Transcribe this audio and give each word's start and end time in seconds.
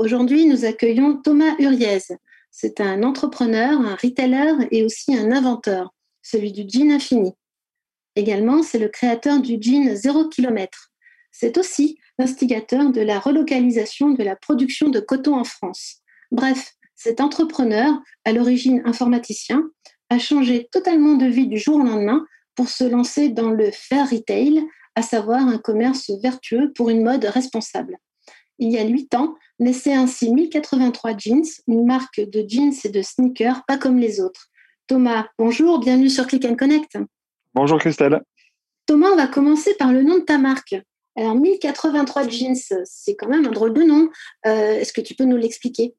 Aujourd'hui, 0.00 0.46
nous 0.46 0.64
accueillons 0.64 1.16
Thomas 1.16 1.54
Uriez. 1.58 1.98
C'est 2.50 2.80
un 2.80 3.02
entrepreneur, 3.02 3.78
un 3.78 3.96
retailer 3.96 4.54
et 4.70 4.82
aussi 4.82 5.14
un 5.14 5.30
inventeur, 5.30 5.92
celui 6.22 6.52
du 6.52 6.64
jean 6.66 6.90
infini. 6.90 7.34
Également, 8.16 8.62
c'est 8.62 8.78
le 8.78 8.88
créateur 8.88 9.42
du 9.42 9.58
jean 9.60 9.94
0 9.94 10.30
km. 10.30 10.90
C'est 11.32 11.58
aussi 11.58 11.98
l'instigateur 12.18 12.92
de 12.92 13.02
la 13.02 13.18
relocalisation 13.18 14.08
de 14.08 14.22
la 14.22 14.36
production 14.36 14.88
de 14.88 15.00
coton 15.00 15.34
en 15.34 15.44
France. 15.44 15.96
Bref, 16.30 16.72
cet 16.96 17.20
entrepreneur, 17.20 17.92
à 18.24 18.32
l'origine 18.32 18.80
informaticien, 18.86 19.68
a 20.08 20.18
changé 20.18 20.66
totalement 20.72 21.16
de 21.16 21.26
vie 21.26 21.46
du 21.46 21.58
jour 21.58 21.76
au 21.76 21.84
lendemain 21.84 22.24
pour 22.54 22.70
se 22.70 22.84
lancer 22.84 23.28
dans 23.28 23.50
le 23.50 23.70
fair 23.70 24.08
retail, 24.08 24.66
à 24.94 25.02
savoir 25.02 25.46
un 25.46 25.58
commerce 25.58 26.10
vertueux 26.22 26.72
pour 26.74 26.88
une 26.88 27.04
mode 27.04 27.26
responsable. 27.26 27.98
Il 28.62 28.70
y 28.70 28.76
a 28.76 28.84
huit 28.84 29.14
ans, 29.14 29.36
naissait 29.58 29.94
ainsi 29.94 30.30
1083 30.30 31.16
Jeans, 31.16 31.46
une 31.66 31.86
marque 31.86 32.20
de 32.20 32.44
jeans 32.46 32.74
et 32.84 32.90
de 32.90 33.00
sneakers 33.00 33.64
pas 33.66 33.78
comme 33.78 33.96
les 33.96 34.20
autres. 34.20 34.48
Thomas, 34.86 35.28
bonjour, 35.38 35.80
bienvenue 35.80 36.10
sur 36.10 36.26
Click 36.26 36.44
and 36.44 36.56
Connect. 36.56 36.98
Bonjour 37.54 37.78
Christelle. 37.78 38.20
Thomas, 38.84 39.08
on 39.12 39.16
va 39.16 39.28
commencer 39.28 39.74
par 39.78 39.94
le 39.94 40.02
nom 40.02 40.18
de 40.18 40.24
ta 40.24 40.36
marque. 40.36 40.74
Alors 41.16 41.36
1083 41.36 42.28
Jeans, 42.28 42.84
c'est 42.84 43.16
quand 43.16 43.28
même 43.28 43.46
un 43.46 43.50
drôle 43.50 43.72
de 43.72 43.82
nom. 43.82 44.10
Euh, 44.44 44.74
est-ce 44.74 44.92
que 44.92 45.00
tu 45.00 45.14
peux 45.14 45.24
nous 45.24 45.38
l'expliquer? 45.38 45.94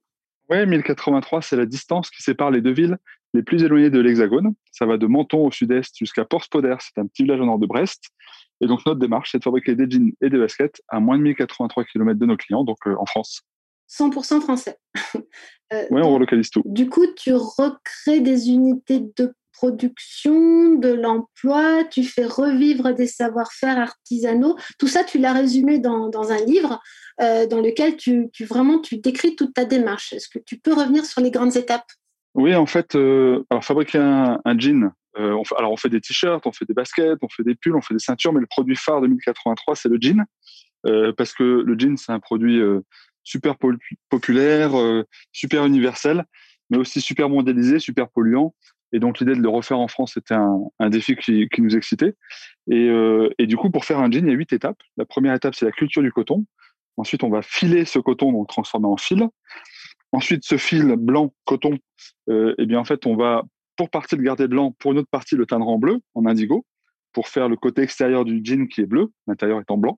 Oui, 0.51 0.63
1083, 0.63 1.41
c'est 1.41 1.55
la 1.55 1.65
distance 1.65 2.11
qui 2.11 2.21
sépare 2.21 2.51
les 2.51 2.61
deux 2.61 2.73
villes 2.73 2.99
les 3.33 3.41
plus 3.41 3.63
éloignées 3.63 3.89
de 3.89 3.99
l'Hexagone. 3.99 4.53
Ça 4.71 4.85
va 4.85 4.97
de 4.97 5.07
Menton 5.07 5.47
au 5.47 5.51
sud-est 5.51 5.97
jusqu'à 5.97 6.25
Port-Spoder, 6.25 6.75
c'est 6.79 6.99
un 6.99 7.07
petit 7.07 7.23
village 7.23 7.39
au 7.39 7.45
nord 7.45 7.59
de 7.59 7.65
Brest. 7.65 8.03
Et 8.61 8.67
donc 8.67 8.85
notre 8.85 8.99
démarche, 8.99 9.31
c'est 9.31 9.39
de 9.39 9.43
fabriquer 9.43 9.75
des 9.75 9.89
jeans 9.89 10.11
et 10.21 10.29
des 10.29 10.37
baskets 10.37 10.81
à 10.87 10.99
moins 10.99 11.17
de 11.17 11.23
1083 11.23 11.83
km 11.85 12.19
de 12.19 12.25
nos 12.25 12.37
clients, 12.37 12.63
donc 12.63 12.77
euh, 12.87 12.95
en 12.97 13.05
France. 13.05 13.41
100% 13.89 14.41
français. 14.41 14.77
euh, 15.73 15.85
oui, 15.89 16.01
on 16.03 16.13
relocalise 16.13 16.49
tout. 16.49 16.61
Du 16.65 16.89
coup, 16.89 17.05
tu 17.17 17.33
recrées 17.33 18.21
des 18.21 18.49
unités 18.49 19.01
de 19.17 19.33
production, 19.51 20.75
de 20.75 20.89
l'emploi, 20.89 21.83
tu 21.91 22.03
fais 22.03 22.25
revivre 22.25 22.95
des 22.95 23.05
savoir-faire 23.05 23.77
artisanaux. 23.77 24.55
Tout 24.79 24.87
ça, 24.87 25.03
tu 25.03 25.19
l'as 25.19 25.33
résumé 25.33 25.77
dans, 25.77 26.09
dans, 26.09 26.31
un 26.31 26.43
livre 26.45 26.79
euh, 27.21 27.45
dans 27.45 27.61
lequel 27.61 27.95
tu, 27.95 28.29
tu, 28.33 28.45
vraiment 28.45 28.79
tu 28.79 28.97
décris 28.97 29.35
toute 29.35 29.53
ta 29.53 29.65
démarche. 29.65 30.13
Est-ce 30.13 30.29
que 30.29 30.39
tu 30.39 30.57
peux 30.57 30.73
revenir 30.73 31.05
sur 31.05 31.21
les 31.21 31.29
grandes 31.29 31.57
étapes? 31.57 31.85
Oui, 32.33 32.55
en 32.55 32.65
fait, 32.65 32.95
euh, 32.95 33.45
alors 33.49 33.63
fabriquer 33.63 33.99
un, 33.99 34.39
un 34.43 34.57
jean, 34.57 34.93
euh, 35.17 35.41
alors 35.57 35.71
on 35.71 35.77
fait 35.77 35.89
des 35.89 35.99
t-shirts, 35.99 36.45
on 36.45 36.51
fait 36.51 36.65
des 36.65 36.73
baskets, 36.73 37.19
on 37.21 37.27
fait 37.27 37.43
des 37.43 37.55
pulls, 37.55 37.75
on 37.75 37.81
fait 37.81 37.93
des 37.93 37.99
ceintures, 37.99 38.33
mais 38.33 38.39
le 38.39 38.47
produit 38.47 38.75
phare 38.75 39.01
de 39.01 39.07
1083, 39.07 39.75
c'est 39.75 39.89
le 39.89 39.97
jean, 39.99 40.23
euh, 40.87 41.11
parce 41.13 41.33
que 41.33 41.43
le 41.43 41.77
jean, 41.77 41.97
c'est 41.97 42.11
un 42.11 42.19
produit 42.19 42.59
euh, 42.59 42.81
super 43.23 43.55
populaire, 44.09 44.71
super 45.31 45.65
universel, 45.65 46.25
mais 46.69 46.77
aussi 46.77 47.01
super 47.01 47.29
mondialisé, 47.29 47.77
super 47.79 48.09
polluant. 48.09 48.55
Et 48.93 48.99
donc 48.99 49.19
l'idée 49.19 49.35
de 49.35 49.41
le 49.41 49.49
refaire 49.49 49.79
en 49.79 49.87
France, 49.87 50.13
c'était 50.15 50.33
un, 50.33 50.89
défi 50.89 51.15
qui, 51.15 51.47
nous 51.59 51.75
excitait. 51.75 52.15
Et, 52.69 52.89
et, 53.37 53.45
du 53.45 53.57
coup, 53.57 53.69
pour 53.69 53.85
faire 53.85 53.99
un 53.99 54.09
jean, 54.09 54.25
il 54.25 54.29
y 54.29 54.31
a 54.31 54.35
huit 54.35 54.51
étapes. 54.53 54.79
La 54.97 55.05
première 55.05 55.35
étape, 55.35 55.53
c'est 55.53 55.65
la 55.65 55.71
culture 55.71 56.01
du 56.01 56.11
coton. 56.11 56.45
Ensuite, 56.97 57.23
on 57.23 57.29
va 57.29 57.43
filer 57.43 57.85
ce 57.85 57.99
coton, 57.99 58.31
donc 58.31 58.49
transformer 58.49 58.87
en 58.87 58.97
fil. 58.97 59.29
Ensuite, 60.11 60.43
ce 60.43 60.57
fil 60.57 60.95
blanc 60.97 61.31
coton, 61.45 61.77
eh 62.27 62.65
bien 62.65 62.79
en 62.79 62.85
fait, 62.85 63.05
on 63.05 63.15
va 63.15 63.43
pour 63.81 63.89
partie 63.89 64.15
le 64.15 64.21
garder 64.21 64.47
blanc, 64.47 64.75
pour 64.77 64.91
une 64.91 64.99
autre 64.99 65.09
partie 65.09 65.35
le 65.35 65.47
teindre 65.47 65.67
en 65.67 65.79
bleu, 65.79 66.01
en 66.13 66.27
indigo, 66.27 66.67
pour 67.13 67.29
faire 67.29 67.49
le 67.49 67.55
côté 67.55 67.81
extérieur 67.81 68.25
du 68.25 68.39
jean 68.43 68.67
qui 68.67 68.81
est 68.81 68.85
bleu, 68.85 69.07
l'intérieur 69.25 69.59
étant 69.59 69.75
blanc. 69.75 69.97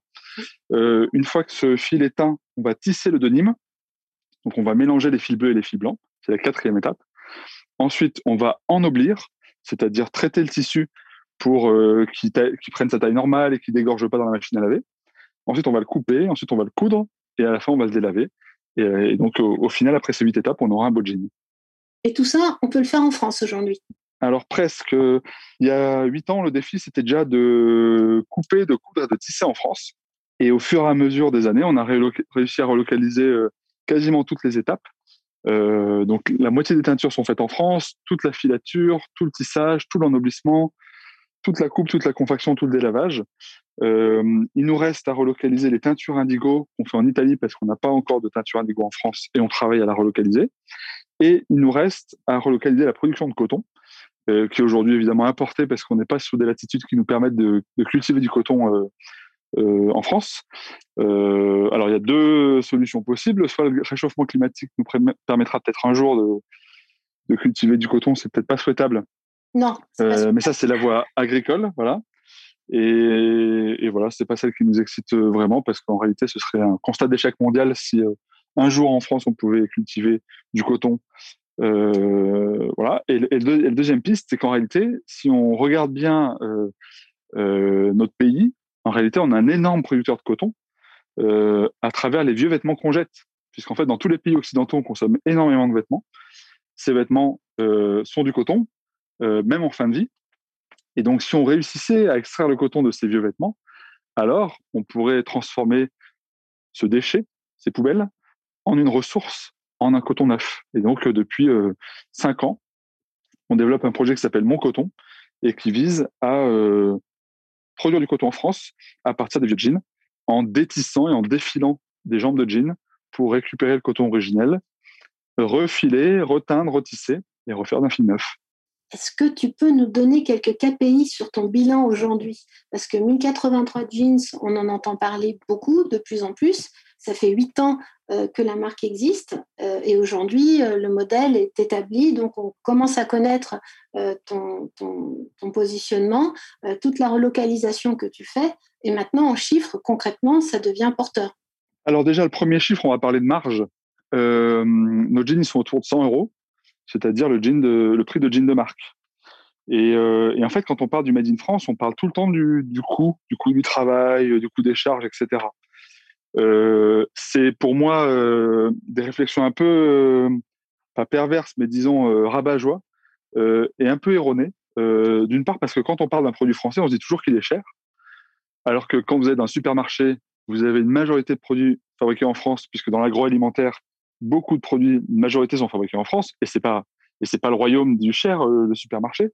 Euh, 0.71 1.09
une 1.11 1.25
fois 1.25 1.43
que 1.43 1.51
ce 1.51 1.75
fil 1.75 2.01
est 2.01 2.15
teint, 2.15 2.37
on 2.55 2.61
va 2.61 2.75
tisser 2.75 3.11
le 3.11 3.19
denim. 3.19 3.53
Donc 4.45 4.57
on 4.57 4.63
va 4.63 4.73
mélanger 4.73 5.11
les 5.11 5.19
fils 5.19 5.35
bleus 5.35 5.51
et 5.51 5.53
les 5.53 5.61
fils 5.61 5.77
blancs. 5.77 5.99
C'est 6.21 6.31
la 6.31 6.37
quatrième 6.37 6.77
étape. 6.77 6.97
Ensuite, 7.77 8.21
on 8.23 8.37
va 8.37 8.61
ennoblir, 8.69 9.27
c'est-à-dire 9.63 10.11
traiter 10.11 10.41
le 10.41 10.47
tissu 10.47 10.87
pour 11.37 11.69
euh, 11.69 12.05
qu'il 12.13 12.31
qu 12.31 12.71
prenne 12.71 12.89
sa 12.89 12.99
taille 12.99 13.11
normale 13.11 13.53
et 13.53 13.59
qu'il 13.59 13.73
dégorge 13.73 14.07
pas 14.07 14.17
dans 14.17 14.23
la 14.23 14.31
machine 14.31 14.57
à 14.59 14.61
laver. 14.61 14.79
Ensuite, 15.45 15.67
on 15.67 15.73
va 15.73 15.79
le 15.79 15.85
couper. 15.85 16.29
Ensuite, 16.29 16.53
on 16.53 16.57
va 16.57 16.63
le 16.63 16.71
coudre. 16.73 17.05
Et 17.37 17.43
à 17.43 17.51
la 17.51 17.59
fin, 17.59 17.73
on 17.73 17.77
va 17.77 17.83
le 17.83 17.91
délaver. 17.91 18.29
Et, 18.77 18.83
et 18.83 19.17
donc, 19.17 19.41
au, 19.41 19.57
au, 19.57 19.67
final, 19.67 19.93
après 19.93 20.13
ces 20.13 20.23
huit 20.23 20.37
étapes, 20.37 20.61
on 20.61 20.71
aura 20.71 20.87
un 20.87 20.91
beau 20.91 21.03
jean. 21.03 21.27
Et 22.03 22.13
tout 22.13 22.25
ça, 22.25 22.57
on 22.61 22.69
peut 22.69 22.79
le 22.79 22.85
faire 22.85 23.01
en 23.01 23.11
France 23.11 23.43
aujourd'hui 23.43 23.79
Alors 24.19 24.45
presque. 24.45 24.93
Il 24.93 25.67
y 25.67 25.69
a 25.69 26.03
huit 26.03 26.29
ans, 26.29 26.41
le 26.41 26.51
défi, 26.51 26.79
c'était 26.79 27.03
déjà 27.03 27.25
de 27.25 28.25
couper, 28.29 28.65
de 28.65 28.75
coudre 28.75 29.03
et 29.03 29.07
de 29.07 29.15
tisser 29.15 29.45
en 29.45 29.53
France. 29.53 29.93
Et 30.39 30.51
au 30.51 30.59
fur 30.59 30.83
et 30.83 30.87
à 30.87 30.93
mesure 30.93 31.31
des 31.31 31.47
années, 31.47 31.63
on 31.63 31.77
a 31.77 31.85
réussi 32.31 32.61
à 32.61 32.65
relocaliser 32.65 33.33
quasiment 33.85 34.23
toutes 34.23 34.43
les 34.43 34.57
étapes. 34.57 34.83
Euh, 35.47 36.05
donc 36.05 36.33
la 36.39 36.51
moitié 36.51 36.75
des 36.75 36.81
teintures 36.81 37.11
sont 37.11 37.23
faites 37.23 37.41
en 37.41 37.47
France, 37.47 37.95
toute 38.05 38.23
la 38.23 38.31
filature, 38.31 39.01
tout 39.15 39.25
le 39.25 39.31
tissage, 39.31 39.87
tout 39.89 39.99
l'ennoblissement, 39.99 40.73
toute 41.41 41.59
la 41.59 41.69
coupe, 41.69 41.89
toute 41.89 42.05
la 42.05 42.13
confection, 42.13 42.55
tout 42.55 42.65
le 42.65 42.77
délavage. 42.77 43.23
Euh, 43.81 44.23
il 44.55 44.65
nous 44.65 44.77
reste 44.77 45.07
à 45.07 45.13
relocaliser 45.13 45.69
les 45.69 45.79
teintures 45.79 46.17
indigo 46.17 46.69
qu'on 46.77 46.85
fait 46.85 46.97
en 46.97 47.07
Italie 47.07 47.37
parce 47.37 47.55
qu'on 47.55 47.65
n'a 47.65 47.75
pas 47.75 47.89
encore 47.89 48.21
de 48.21 48.29
teinture 48.29 48.59
indigo 48.59 48.83
en 48.83 48.91
France 48.91 49.27
et 49.33 49.39
on 49.39 49.47
travaille 49.47 49.81
à 49.81 49.85
la 49.85 49.93
relocaliser. 49.93 50.51
Et 51.23 51.45
il 51.49 51.55
nous 51.55 51.71
reste 51.71 52.17
à 52.27 52.37
relocaliser 52.37 52.83
la 52.83 52.91
production 52.91 53.29
de 53.29 53.33
coton, 53.33 53.63
euh, 54.29 54.49
qui 54.49 54.59
est 54.59 54.63
aujourd'hui 54.63 54.93
évidemment 54.93 55.25
importée 55.25 55.67
parce 55.67 55.85
qu'on 55.85 55.95
n'est 55.95 56.11
pas 56.13 56.19
sur 56.19 56.37
des 56.37 56.45
latitudes 56.45 56.83
qui 56.83 56.97
nous 56.97 57.05
permettent 57.05 57.37
de, 57.37 57.63
de 57.77 57.83
cultiver 57.85 58.19
du 58.19 58.29
coton 58.29 58.75
euh, 58.75 58.83
euh, 59.57 59.89
en 59.93 60.01
France. 60.01 60.43
Alors 60.97 61.87
il 61.87 61.91
y 61.93 61.95
a 61.95 61.99
deux 61.99 62.61
solutions 62.61 63.01
possibles. 63.03 63.47
Soit 63.47 63.69
le 63.69 63.81
réchauffement 63.89 64.25
climatique 64.25 64.69
nous 64.77 64.83
permettra 65.25 65.61
peut-être 65.61 65.85
un 65.85 65.93
jour 65.93 66.17
de, 66.17 67.33
de 67.33 67.39
cultiver 67.39 67.77
du 67.77 67.87
coton, 67.87 68.15
c'est 68.15 68.29
peut-être 68.29 68.47
pas 68.47 68.57
souhaitable. 68.57 69.03
Non. 69.53 69.75
Mais 69.99 70.41
ça 70.41 70.51
c'est 70.51 70.67
la 70.67 70.77
voie 70.77 71.05
agricole, 71.15 71.71
voilà. 71.77 72.01
Et, 72.69 73.85
et 73.85 73.89
voilà, 73.89 74.09
c'est 74.09 74.25
pas 74.25 74.35
celle 74.35 74.53
qui 74.53 74.65
nous 74.65 74.81
excite 74.81 75.13
vraiment 75.13 75.61
parce 75.61 75.79
qu'en 75.79 75.97
réalité 75.97 76.27
ce 76.27 76.39
serait 76.39 76.61
un 76.61 76.77
constat 76.81 77.07
d'échec 77.07 77.35
mondial 77.39 77.73
si 77.75 78.01
un 78.55 78.69
jour 78.69 78.91
en 78.91 78.99
France 78.99 79.25
on 79.27 79.33
pouvait 79.33 79.67
cultiver 79.67 80.21
du 80.53 80.63
coton. 80.63 80.99
Euh, 81.61 82.69
voilà. 82.77 83.03
Et, 83.07 83.15
et, 83.15 83.39
le, 83.39 83.71
deuxième 83.71 84.01
piste, 84.01 84.27
c'est 84.29 84.37
qu'en 84.37 84.51
réalité, 84.51 84.89
si 85.05 85.29
on 85.29 85.55
regarde 85.55 85.93
bien 85.93 86.37
euh, 86.41 86.69
euh, 87.35 87.93
notre 87.93 88.13
pays, 88.17 88.53
en 88.83 88.91
réalité, 88.91 89.19
on 89.19 89.31
a 89.31 89.37
un 89.37 89.47
énorme 89.47 89.83
producteur 89.83 90.17
de 90.17 90.21
coton 90.23 90.53
à 91.19 91.91
travers 91.91 92.23
les 92.23 92.33
vieux 92.33 92.49
vêtements 92.49 92.75
qu'on 92.75 92.91
jette. 92.91 93.25
Puisqu'en 93.51 93.75
fait, 93.75 93.85
dans 93.85 93.99
tous 93.99 94.07
les 94.07 94.17
pays 94.17 94.35
occidentaux, 94.35 94.77
on 94.77 94.83
consomme 94.83 95.19
énormément 95.27 95.67
de 95.67 95.73
vêtements. 95.75 96.03
Ces 96.75 96.91
vêtements 96.91 97.39
sont 97.59 98.23
du 98.23 98.33
coton, 98.33 98.65
même 99.19 99.63
en 99.63 99.69
fin 99.69 99.87
de 99.87 99.95
vie. 99.95 100.09
Et 100.95 101.03
donc, 101.03 101.21
si 101.21 101.35
on 101.35 101.43
réussissait 101.43 102.09
à 102.09 102.17
extraire 102.17 102.47
le 102.47 102.55
coton 102.55 102.81
de 102.81 102.89
ces 102.89 103.07
vieux 103.07 103.21
vêtements, 103.21 103.55
alors 104.15 104.57
on 104.73 104.83
pourrait 104.83 105.21
transformer 105.21 105.89
ce 106.73 106.87
déchet, 106.87 107.27
ces 107.57 107.69
poubelles, 107.69 108.09
en 108.65 108.77
une 108.77 108.89
ressource, 108.89 109.53
en 109.79 109.93
un 109.93 110.01
coton 110.01 110.27
neuf. 110.27 110.61
Et 110.73 110.81
donc, 110.81 111.07
depuis 111.07 111.49
euh, 111.49 111.73
cinq 112.11 112.43
ans, 112.43 112.61
on 113.49 113.55
développe 113.55 113.85
un 113.85 113.91
projet 113.91 114.15
qui 114.15 114.21
s'appelle 114.21 114.45
Mon 114.45 114.57
Coton 114.57 114.91
et 115.41 115.53
qui 115.53 115.71
vise 115.71 116.07
à 116.21 116.35
euh, 116.35 116.97
produire 117.75 117.99
du 117.99 118.07
coton 118.07 118.27
en 118.27 118.31
France 118.31 118.71
à 119.03 119.13
partir 119.13 119.41
des 119.41 119.47
vieux 119.47 119.57
jeans, 119.57 119.81
en 120.27 120.43
détissant 120.43 121.09
et 121.09 121.13
en 121.13 121.21
défilant 121.21 121.79
des 122.05 122.19
jambes 122.19 122.39
de 122.39 122.49
jeans 122.49 122.75
pour 123.11 123.33
récupérer 123.33 123.75
le 123.75 123.81
coton 123.81 124.07
originel, 124.07 124.59
refiler, 125.37 126.21
reteindre, 126.21 126.71
retisser 126.71 127.19
et 127.47 127.53
refaire 127.53 127.81
d'un 127.81 127.89
fil 127.89 128.05
neuf. 128.05 128.35
Est-ce 128.93 129.11
que 129.17 129.27
tu 129.27 129.51
peux 129.51 129.71
nous 129.71 129.87
donner 129.87 130.23
quelques 130.23 130.55
KPI 130.57 131.07
sur 131.07 131.31
ton 131.31 131.45
bilan 131.45 131.83
aujourd'hui? 131.83 132.45
Parce 132.71 132.85
que 132.85 132.97
1083 132.97 133.85
jeans, 133.89 134.19
on 134.41 134.55
en 134.55 134.69
entend 134.69 134.97
parler 134.97 135.39
beaucoup, 135.47 135.83
de 135.89 135.97
plus 135.97 136.21
en 136.21 136.33
plus. 136.33 136.69
Ça 136.99 137.13
fait 137.13 137.31
huit 137.31 137.57
ans 137.59 137.79
euh, 138.11 138.27
que 138.27 138.41
la 138.41 138.55
marque 138.55 138.83
existe 138.83 139.35
euh, 139.61 139.79
et 139.83 139.97
aujourd'hui, 139.97 140.61
euh, 140.61 140.77
le 140.77 140.89
modèle 140.89 141.35
est 141.35 141.59
établi. 141.59 142.13
Donc, 142.13 142.37
on 142.37 142.53
commence 142.61 142.97
à 142.97 143.05
connaître 143.05 143.55
ton, 144.25 144.71
ton, 144.75 145.51
positionnement, 145.51 146.33
toute 146.81 146.97
la 146.97 147.09
relocalisation 147.09 147.95
que 147.95 148.07
tu 148.07 148.25
fais. 148.25 148.53
Et 148.83 148.91
maintenant, 148.91 149.29
en 149.29 149.35
chiffres, 149.35 149.77
concrètement, 149.83 150.41
ça 150.41 150.59
devient 150.59 150.91
porteur. 150.97 151.37
Alors 151.85 152.03
déjà, 152.03 152.23
le 152.23 152.29
premier 152.29 152.59
chiffre, 152.59 152.85
on 152.85 152.89
va 152.89 152.97
parler 152.97 153.19
de 153.19 153.25
marge. 153.25 153.63
Nos 154.13 155.25
jeans, 155.25 155.43
sont 155.43 155.59
autour 155.59 155.79
de 155.79 155.85
100 155.85 156.05
euros, 156.05 156.31
c'est-à-dire 156.85 157.29
le, 157.29 158.03
prix 158.03 158.19
de 158.19 158.31
jean 158.31 158.45
de 158.45 158.53
marque. 158.53 158.79
Et, 159.69 159.95
euh, 159.95 160.35
et, 160.35 160.43
en 160.43 160.49
fait, 160.49 160.63
quand 160.63 160.81
on 160.81 160.87
parle 160.87 161.05
du 161.05 161.13
Made 161.13 161.27
in 161.27 161.37
France, 161.37 161.69
on 161.69 161.75
parle 161.75 161.95
tout 161.95 162.05
le 162.05 162.11
temps 162.11 162.29
du, 162.29 162.65
coût, 162.85 163.17
du 163.29 163.37
coût 163.37 163.53
du 163.53 163.61
travail, 163.61 164.39
du 164.39 164.49
coût 164.49 164.61
des 164.61 164.75
charges, 164.75 165.05
etc. 165.05 165.45
Euh, 166.37 167.05
c'est 167.13 167.51
pour 167.51 167.75
moi 167.75 168.05
euh, 168.05 168.71
des 168.87 169.03
réflexions 169.03 169.45
un 169.45 169.51
peu, 169.51 170.29
pas 170.95 171.05
perverses, 171.05 171.53
mais 171.57 171.67
disons 171.67 172.27
rabat-joie, 172.29 172.81
et 173.37 173.87
un 173.87 173.97
peu 173.97 174.13
erronées. 174.13 174.51
D'une 174.77 175.43
part, 175.45 175.59
parce 175.59 175.73
que 175.73 175.79
quand 175.79 176.01
on 176.01 176.09
parle 176.09 176.25
d'un 176.25 176.31
produit 176.31 176.53
français, 176.53 176.81
on 176.81 176.87
se 176.87 176.93
dit 176.93 176.99
toujours 176.99 177.21
qu'il 177.21 177.37
est 177.37 177.41
cher, 177.41 177.61
alors 178.65 178.87
que 178.87 178.97
quand 178.97 179.17
vous 179.17 179.29
êtes 179.29 179.35
dans 179.35 179.43
un 179.43 179.47
supermarché, 179.47 180.17
vous 180.47 180.63
avez 180.63 180.79
une 180.79 180.89
majorité 180.89 181.35
de 181.35 181.39
produits 181.39 181.79
fabriqués 181.99 182.25
en 182.25 182.33
France, 182.33 182.67
puisque 182.67 182.89
dans 182.89 182.99
l'agroalimentaire, 182.99 183.79
beaucoup 184.23 184.55
de 184.55 184.61
produits, 184.61 185.01
une 185.07 185.19
majorité 185.19 185.57
sont 185.57 185.67
fabriqués 185.67 185.97
en 185.97 186.03
France, 186.03 186.33
et 186.41 186.45
c'est 186.45 186.59
pas 186.59 186.85
pas 187.41 187.49
le 187.49 187.55
royaume 187.55 187.97
du 187.97 188.11
cher, 188.11 188.45
le 188.45 188.75
supermarché. 188.75 189.29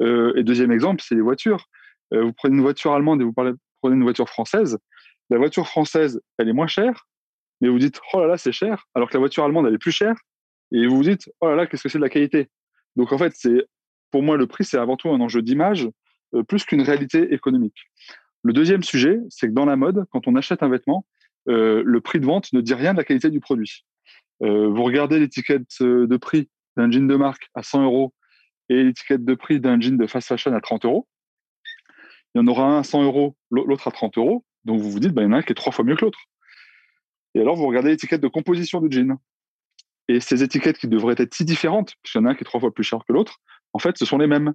Euh, 0.00 0.32
et 0.36 0.42
deuxième 0.42 0.70
exemple, 0.70 1.02
c'est 1.06 1.14
les 1.14 1.22
voitures. 1.22 1.66
Euh, 2.12 2.24
vous 2.24 2.32
prenez 2.32 2.56
une 2.56 2.62
voiture 2.62 2.92
allemande 2.92 3.20
et 3.22 3.24
vous 3.24 3.32
prenez 3.32 3.54
une 3.84 4.02
voiture 4.02 4.28
française. 4.28 4.78
La 5.30 5.38
voiture 5.38 5.66
française, 5.66 6.20
elle 6.38 6.48
est 6.48 6.52
moins 6.52 6.66
chère, 6.66 7.06
mais 7.60 7.68
vous 7.68 7.78
dites, 7.78 8.00
oh 8.12 8.20
là 8.20 8.26
là, 8.26 8.36
c'est 8.36 8.52
cher, 8.52 8.84
alors 8.94 9.08
que 9.08 9.14
la 9.14 9.20
voiture 9.20 9.44
allemande, 9.44 9.66
elle 9.66 9.74
est 9.74 9.78
plus 9.78 9.92
chère. 9.92 10.16
Et 10.72 10.86
vous 10.86 10.96
vous 10.96 11.02
dites, 11.02 11.30
oh 11.40 11.48
là 11.48 11.54
là, 11.54 11.66
qu'est-ce 11.66 11.82
que 11.82 11.88
c'est 11.88 11.98
de 11.98 12.02
la 12.02 12.10
qualité? 12.10 12.48
Donc 12.96 13.12
en 13.12 13.18
fait, 13.18 13.32
pour 14.10 14.22
moi, 14.22 14.36
le 14.36 14.46
prix, 14.46 14.64
c'est 14.64 14.78
avant 14.78 14.96
tout 14.96 15.08
un 15.10 15.20
enjeu 15.20 15.42
d'image, 15.42 15.88
euh, 16.34 16.42
plus 16.42 16.64
qu'une 16.64 16.82
réalité 16.82 17.32
économique. 17.32 17.76
Le 18.42 18.52
deuxième 18.52 18.82
sujet, 18.82 19.20
c'est 19.28 19.48
que 19.48 19.52
dans 19.52 19.64
la 19.64 19.76
mode, 19.76 20.04
quand 20.10 20.26
on 20.26 20.34
achète 20.34 20.62
un 20.62 20.68
vêtement, 20.68 21.06
euh, 21.48 21.82
le 21.84 22.00
prix 22.00 22.20
de 22.20 22.26
vente 22.26 22.52
ne 22.52 22.60
dit 22.60 22.74
rien 22.74 22.92
de 22.92 22.98
la 22.98 23.04
qualité 23.04 23.30
du 23.30 23.40
produit. 23.40 23.84
Euh, 24.42 24.68
vous 24.68 24.82
regardez 24.82 25.18
l'étiquette 25.18 25.80
de 25.80 26.16
prix 26.16 26.48
d'un 26.76 26.90
jean 26.90 27.06
de 27.06 27.16
marque 27.16 27.48
à 27.54 27.62
100 27.62 27.84
euros 27.84 28.14
et 28.68 28.82
l'étiquette 28.82 29.24
de 29.24 29.34
prix 29.34 29.60
d'un 29.60 29.80
jean 29.80 29.96
de 29.96 30.06
fast 30.06 30.28
fashion 30.28 30.54
à 30.54 30.60
30 30.60 30.84
euros. 30.84 31.08
Il 32.34 32.38
y 32.38 32.40
en 32.40 32.46
aura 32.46 32.64
un 32.64 32.80
à 32.80 32.82
100 32.82 33.04
euros, 33.04 33.36
l'autre 33.50 33.88
à 33.88 33.90
30 33.90 34.18
euros. 34.18 34.44
Donc 34.64 34.80
vous 34.80 34.90
vous 34.90 35.00
dites, 35.00 35.12
bah, 35.12 35.22
il 35.22 35.26
y 35.26 35.28
en 35.28 35.32
a 35.32 35.38
un 35.38 35.42
qui 35.42 35.52
est 35.52 35.56
trois 35.56 35.72
fois 35.72 35.84
mieux 35.84 35.96
que 35.96 36.04
l'autre. 36.04 36.20
Et 37.34 37.40
alors 37.40 37.56
vous 37.56 37.66
regardez 37.66 37.90
l'étiquette 37.90 38.20
de 38.20 38.28
composition 38.28 38.80
du 38.80 38.94
jean. 38.94 39.18
Et 40.08 40.20
ces 40.20 40.42
étiquettes 40.42 40.78
qui 40.78 40.88
devraient 40.88 41.14
être 41.18 41.34
si 41.34 41.44
différentes, 41.44 41.94
puisqu'il 42.02 42.18
y 42.18 42.20
en 42.22 42.26
a 42.26 42.30
un 42.30 42.34
qui 42.34 42.42
est 42.42 42.44
trois 42.44 42.60
fois 42.60 42.72
plus 42.72 42.84
cher 42.84 43.00
que 43.06 43.12
l'autre, 43.12 43.38
en 43.72 43.78
fait, 43.78 43.96
ce 43.96 44.04
sont 44.04 44.18
les 44.18 44.26
mêmes. 44.26 44.52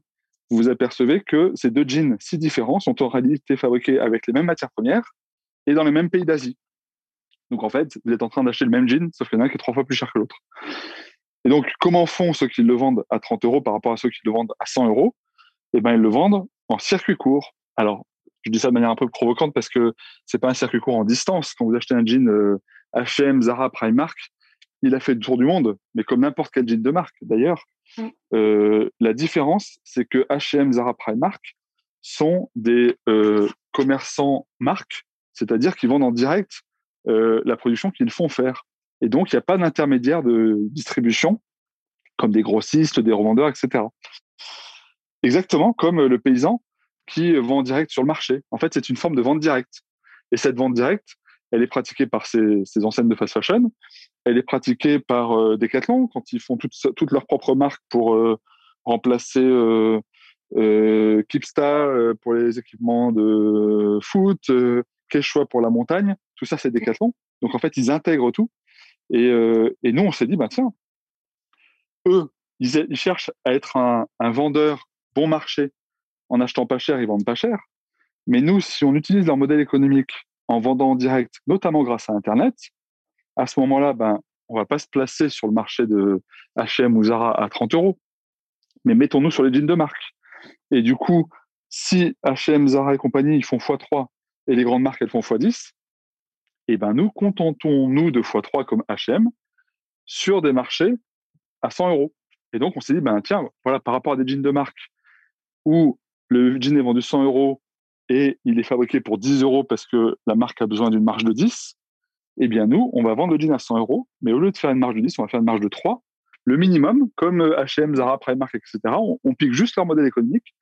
Vous 0.50 0.58
vous 0.58 0.70
apercevez 0.70 1.22
que 1.22 1.52
ces 1.56 1.72
deux 1.72 1.88
jeans 1.88 2.18
si 2.20 2.38
différents 2.38 2.80
sont 2.80 3.02
en 3.04 3.10
réalité 3.10 3.58
fabriqués 3.58 4.00
avec 4.00 4.28
les 4.28 4.34
mêmes 4.34 4.46
matières 4.46 4.72
premières 4.72 5.14
et 5.66 5.74
dans 5.74 5.84
les 5.84 5.92
mêmes 5.92 6.10
pays 6.10 6.26
d'Asie. 6.26 6.58
Donc 7.52 7.64
en 7.64 7.70
fait, 7.70 7.98
vous 8.06 8.14
êtes 8.14 8.24
en 8.24 8.30
train 8.30 8.44
d'acheter 8.44 8.66
le 8.66 8.72
même 8.72 8.88
jean, 8.88 9.10
sauf 9.14 9.30
qu'il 9.30 9.38
y 9.38 9.42
en 9.42 9.44
a 9.44 9.48
un 9.48 9.50
qui 9.50 9.56
est 9.56 9.60
trois 9.60 9.74
fois 9.74 9.86
plus 9.86 9.96
cher 9.96 10.12
que 10.14 10.20
l'autre. 10.20 10.38
Et 11.46 11.50
donc, 11.50 11.66
comment 11.80 12.06
font 12.06 12.34
ceux 12.34 12.48
qui 12.48 12.62
le 12.62 12.74
vendent 12.74 13.06
à 13.10 13.20
30 13.20 13.46
euros 13.46 13.62
par 13.62 13.74
rapport 13.74 13.94
à 13.94 13.98
ceux 13.98 14.10
qui 14.10 14.20
le 14.26 14.32
vendent 14.32 14.52
à 14.60 14.66
100 14.66 14.88
euros? 14.88 15.16
Eh 15.74 15.82
bien, 15.82 15.94
ils 15.94 16.02
le 16.02 16.10
vendent 16.10 16.46
en 16.68 16.78
circuit 16.78 17.16
court. 17.16 17.54
Alors, 17.78 18.06
je 18.44 18.52
dis 18.52 18.60
ça 18.60 18.68
de 18.70 18.74
manière 18.74 18.90
un 18.90 18.96
peu 18.96 19.08
provocante 19.08 19.54
parce 19.54 19.70
que 19.70 19.94
c'est 20.26 20.40
pas 20.40 20.50
un 20.50 20.54
circuit 20.54 20.80
court 20.80 20.98
en 20.98 21.06
distance. 21.06 21.54
Quand 21.54 21.66
vous 21.66 21.76
achetez 21.76 21.96
un 21.96 22.06
jean 22.06 22.28
euh, 22.28 22.58
H&M, 22.94 23.42
Zara, 23.42 23.70
Primark, 23.70 24.18
il 24.82 24.94
a 24.94 25.00
fait 25.00 25.14
le 25.14 25.20
tour 25.20 25.38
du 25.38 25.46
monde, 25.46 25.78
mais 25.96 26.04
comme 26.04 26.22
n'importe 26.22 26.52
quel 26.54 26.68
jean 26.68 26.82
de 26.82 26.92
marque 26.92 27.16
d'ailleurs. 27.22 27.64
Euh, 28.34 28.90
la 29.00 29.14
différence, 29.14 29.80
c'est 29.84 30.06
que 30.06 30.26
H&M, 30.30 30.74
Zara, 30.74 30.94
Primark 30.94 31.56
sont 32.02 32.50
des 32.56 32.98
euh, 33.08 33.50
commerçants 33.72 34.48
marques, 34.60 35.06
c'est-à-dire 35.34 35.76
qu'ils 35.76 35.90
vendent 35.90 36.04
en 36.04 36.12
direct 36.12 36.64
euh, 37.08 37.42
la 37.46 37.58
production 37.58 37.92
qu'ils 37.92 38.12
font 38.12 38.30
faire. 38.30 38.64
Et 39.02 39.10
donc, 39.10 39.32
il 39.32 39.36
n'y 39.36 39.40
a 39.40 39.42
pas 39.42 39.58
d'intermédiaire 39.58 40.24
de 40.24 40.58
distribution, 40.72 41.42
comme 42.18 42.32
des 42.32 42.42
grossistes, 42.42 43.00
des 43.00 43.12
revendeurs, 43.12 43.50
etc. 43.50 43.84
Exactement 45.24 45.74
comme 45.74 46.06
le 46.06 46.20
paysan 46.20 46.62
qui 47.08 47.36
vend 47.36 47.60
en 47.60 47.64
direct 47.64 47.92
sur 47.92 48.02
le 48.02 48.08
marché. 48.08 48.42
En 48.52 48.58
fait, 48.58 48.74
c'est 48.74 48.90
une 48.90 48.98
forme 48.98 49.16
de 49.16 49.22
vente 49.22 49.40
directe. 49.40 49.82
Et 50.32 50.38
cette 50.38 50.58
vente 50.58 50.74
directe, 50.74 51.16
elle 51.52 51.64
est 51.64 51.68
pratiquée 51.68 52.06
par 52.06 52.26
ces, 52.26 52.64
enseignes 52.84 53.08
de 53.08 53.16
fast 53.16 53.34
fashion. 53.34 53.72
Elle 54.26 54.38
est 54.38 54.44
pratiquée 54.44 55.00
par 55.00 55.40
euh, 55.40 55.58
Decathlon 55.58 56.08
quand 56.08 56.34
ils 56.34 56.42
font 56.42 56.58
toutes, 56.58 57.12
leurs 57.12 57.26
propres 57.26 57.56
marques 57.56 57.84
pour 57.90 58.16
euh, 58.16 58.38
remplacer 58.84 59.44
euh, 59.44 60.00
euh 60.56 61.24
Kipsta 61.30 61.86
euh, 61.86 62.14
pour 62.22 62.34
les 62.34 62.60
équipements 62.60 63.12
de 63.12 64.00
foot, 64.02 64.50
euh, 64.50 64.84
Quechua 65.10 65.46
pour 65.46 65.62
la 65.62 65.70
montagne. 65.70 66.16
Tout 66.38 66.46
ça, 66.46 66.58
c'est 66.58 66.72
Decathlon. 66.72 67.14
Donc, 67.42 67.54
en 67.56 67.60
fait, 67.60 67.76
ils 67.78 67.92
intègrent 67.92 68.32
tout. 68.32 68.50
Et, 69.10 69.30
et 69.84 69.92
nous, 69.92 70.04
on 70.04 70.12
s'est 70.12 70.28
dit, 70.28 70.36
bah, 70.36 70.48
tiens, 70.50 70.74
eux, 72.08 72.32
ils, 72.60 72.96
cherchent 72.96 73.32
à 73.46 73.54
être 73.54 73.78
un, 73.78 74.08
vendeur 74.20 74.88
bon 75.16 75.28
marché. 75.28 75.72
En 76.30 76.42
achetant 76.42 76.66
pas 76.66 76.78
cher, 76.78 77.00
ils 77.02 77.08
vendent 77.08 77.26
pas 77.26 77.36
cher. 77.36 77.58
Mais 78.26 78.42
nous, 78.42 78.60
si 78.60 78.84
on 78.84 78.96
utilise 78.96 79.26
leur 79.26 79.38
modèle 79.38 79.60
économique 79.60 80.12
en 80.48 80.60
vendant 80.60 80.92
en 80.92 80.96
direct, 80.96 81.36
notamment 81.46 81.84
grâce 81.84 82.10
à 82.10 82.14
Internet, 82.14 82.56
à 83.36 83.48
ce 83.48 83.60
moment-là, 83.62 83.94
ben, 83.94 84.20
on 84.50 84.56
va 84.56 84.66
pas 84.66 84.80
se 84.80 84.88
placer 84.88 85.30
sur 85.30 85.48
le 85.48 85.54
marché 85.54 85.86
de 85.86 86.22
H&M 86.58 86.98
ou 86.98 87.04
Zara 87.04 87.42
à 87.42 87.50
30 87.50 87.74
euros, 87.76 88.00
mais 88.84 88.96
mettons-nous 88.96 89.32
sur 89.32 89.44
les 89.44 89.54
jeans 89.54 89.66
de 89.66 89.74
marque. 89.74 90.16
Et 90.72 90.82
du 90.82 90.96
coup, 90.96 91.30
si 91.70 92.16
H&M, 92.26 92.68
Zara 92.68 92.96
et 92.96 92.98
compagnie 92.98 93.38
ils 93.38 93.46
font 93.46 93.58
x3 93.58 94.08
et 94.48 94.56
les 94.56 94.64
grandes 94.64 94.82
marques 94.82 95.02
elles 95.02 95.10
font 95.10 95.20
x10, 95.20 95.50
et 95.50 95.72
eh 96.68 96.78
ben 96.78 96.94
nous 96.94 97.10
contentons-nous 97.10 98.12
de 98.12 98.22
x3 98.22 98.66
comme 98.66 98.84
H&M 98.90 99.30
sur 100.06 100.42
des 100.42 100.54
marchés 100.54 100.94
à 101.62 101.70
100 101.70 101.90
euros. 101.90 102.14
Et 102.54 102.60
donc 102.60 102.76
on 102.76 102.82
s'est 102.82 102.94
dit 102.94 103.02
ben 103.02 103.22
tiens 103.22 103.48
voilà 103.64 103.80
par 103.80 103.94
rapport 103.94 104.14
à 104.14 104.16
des 104.18 104.28
jeans 104.28 104.42
de 104.42 104.52
marque 104.52 104.92
où 105.66 106.00
le 106.30 106.60
jean 106.62 106.78
est 106.78 106.82
vendu 106.82 107.02
100 107.02 107.24
euros 107.24 107.62
et 108.10 108.40
il 108.46 108.60
est 108.60 108.64
fabriqué 108.64 109.02
pour 109.02 109.18
10 109.18 109.44
euros 109.44 109.64
parce 109.64 109.86
que 109.86 110.18
la 110.26 110.36
marque 110.36 110.62
a 110.62 110.68
besoin 110.68 110.90
d'une 110.90 111.04
marge 111.04 111.24
de 111.24 111.34
10, 111.34 111.78
eh 112.40 112.48
bien 112.48 112.68
nous, 112.68 112.90
on 112.94 113.04
va 113.04 113.14
vendre 113.16 113.34
le 113.34 113.40
jean 113.40 113.54
à 113.54 113.60
100 113.60 113.80
euros, 113.80 114.08
mais 114.22 114.32
au 114.32 114.40
lieu 114.40 114.52
de 114.52 114.58
faire 114.58 114.72
une 114.72 114.80
marge 114.80 114.96
de 114.96 115.02
10, 115.02 115.20
on 115.20 115.24
va 115.24 115.28
faire 115.28 115.40
une 115.40 115.46
marge 115.46 115.60
de 115.60 115.68
3, 115.68 116.02
le 116.46 116.56
minimum, 116.56 117.10
comme 117.16 117.42
H&M, 117.42 117.96
Zara, 117.96 118.18
Primark, 118.20 118.56
etc. 118.56 118.80
On, 119.24 119.34
pique 119.34 119.52
juste 119.52 119.76
leur 119.76 119.86
modèle 119.86 120.08
économique, 120.08 120.56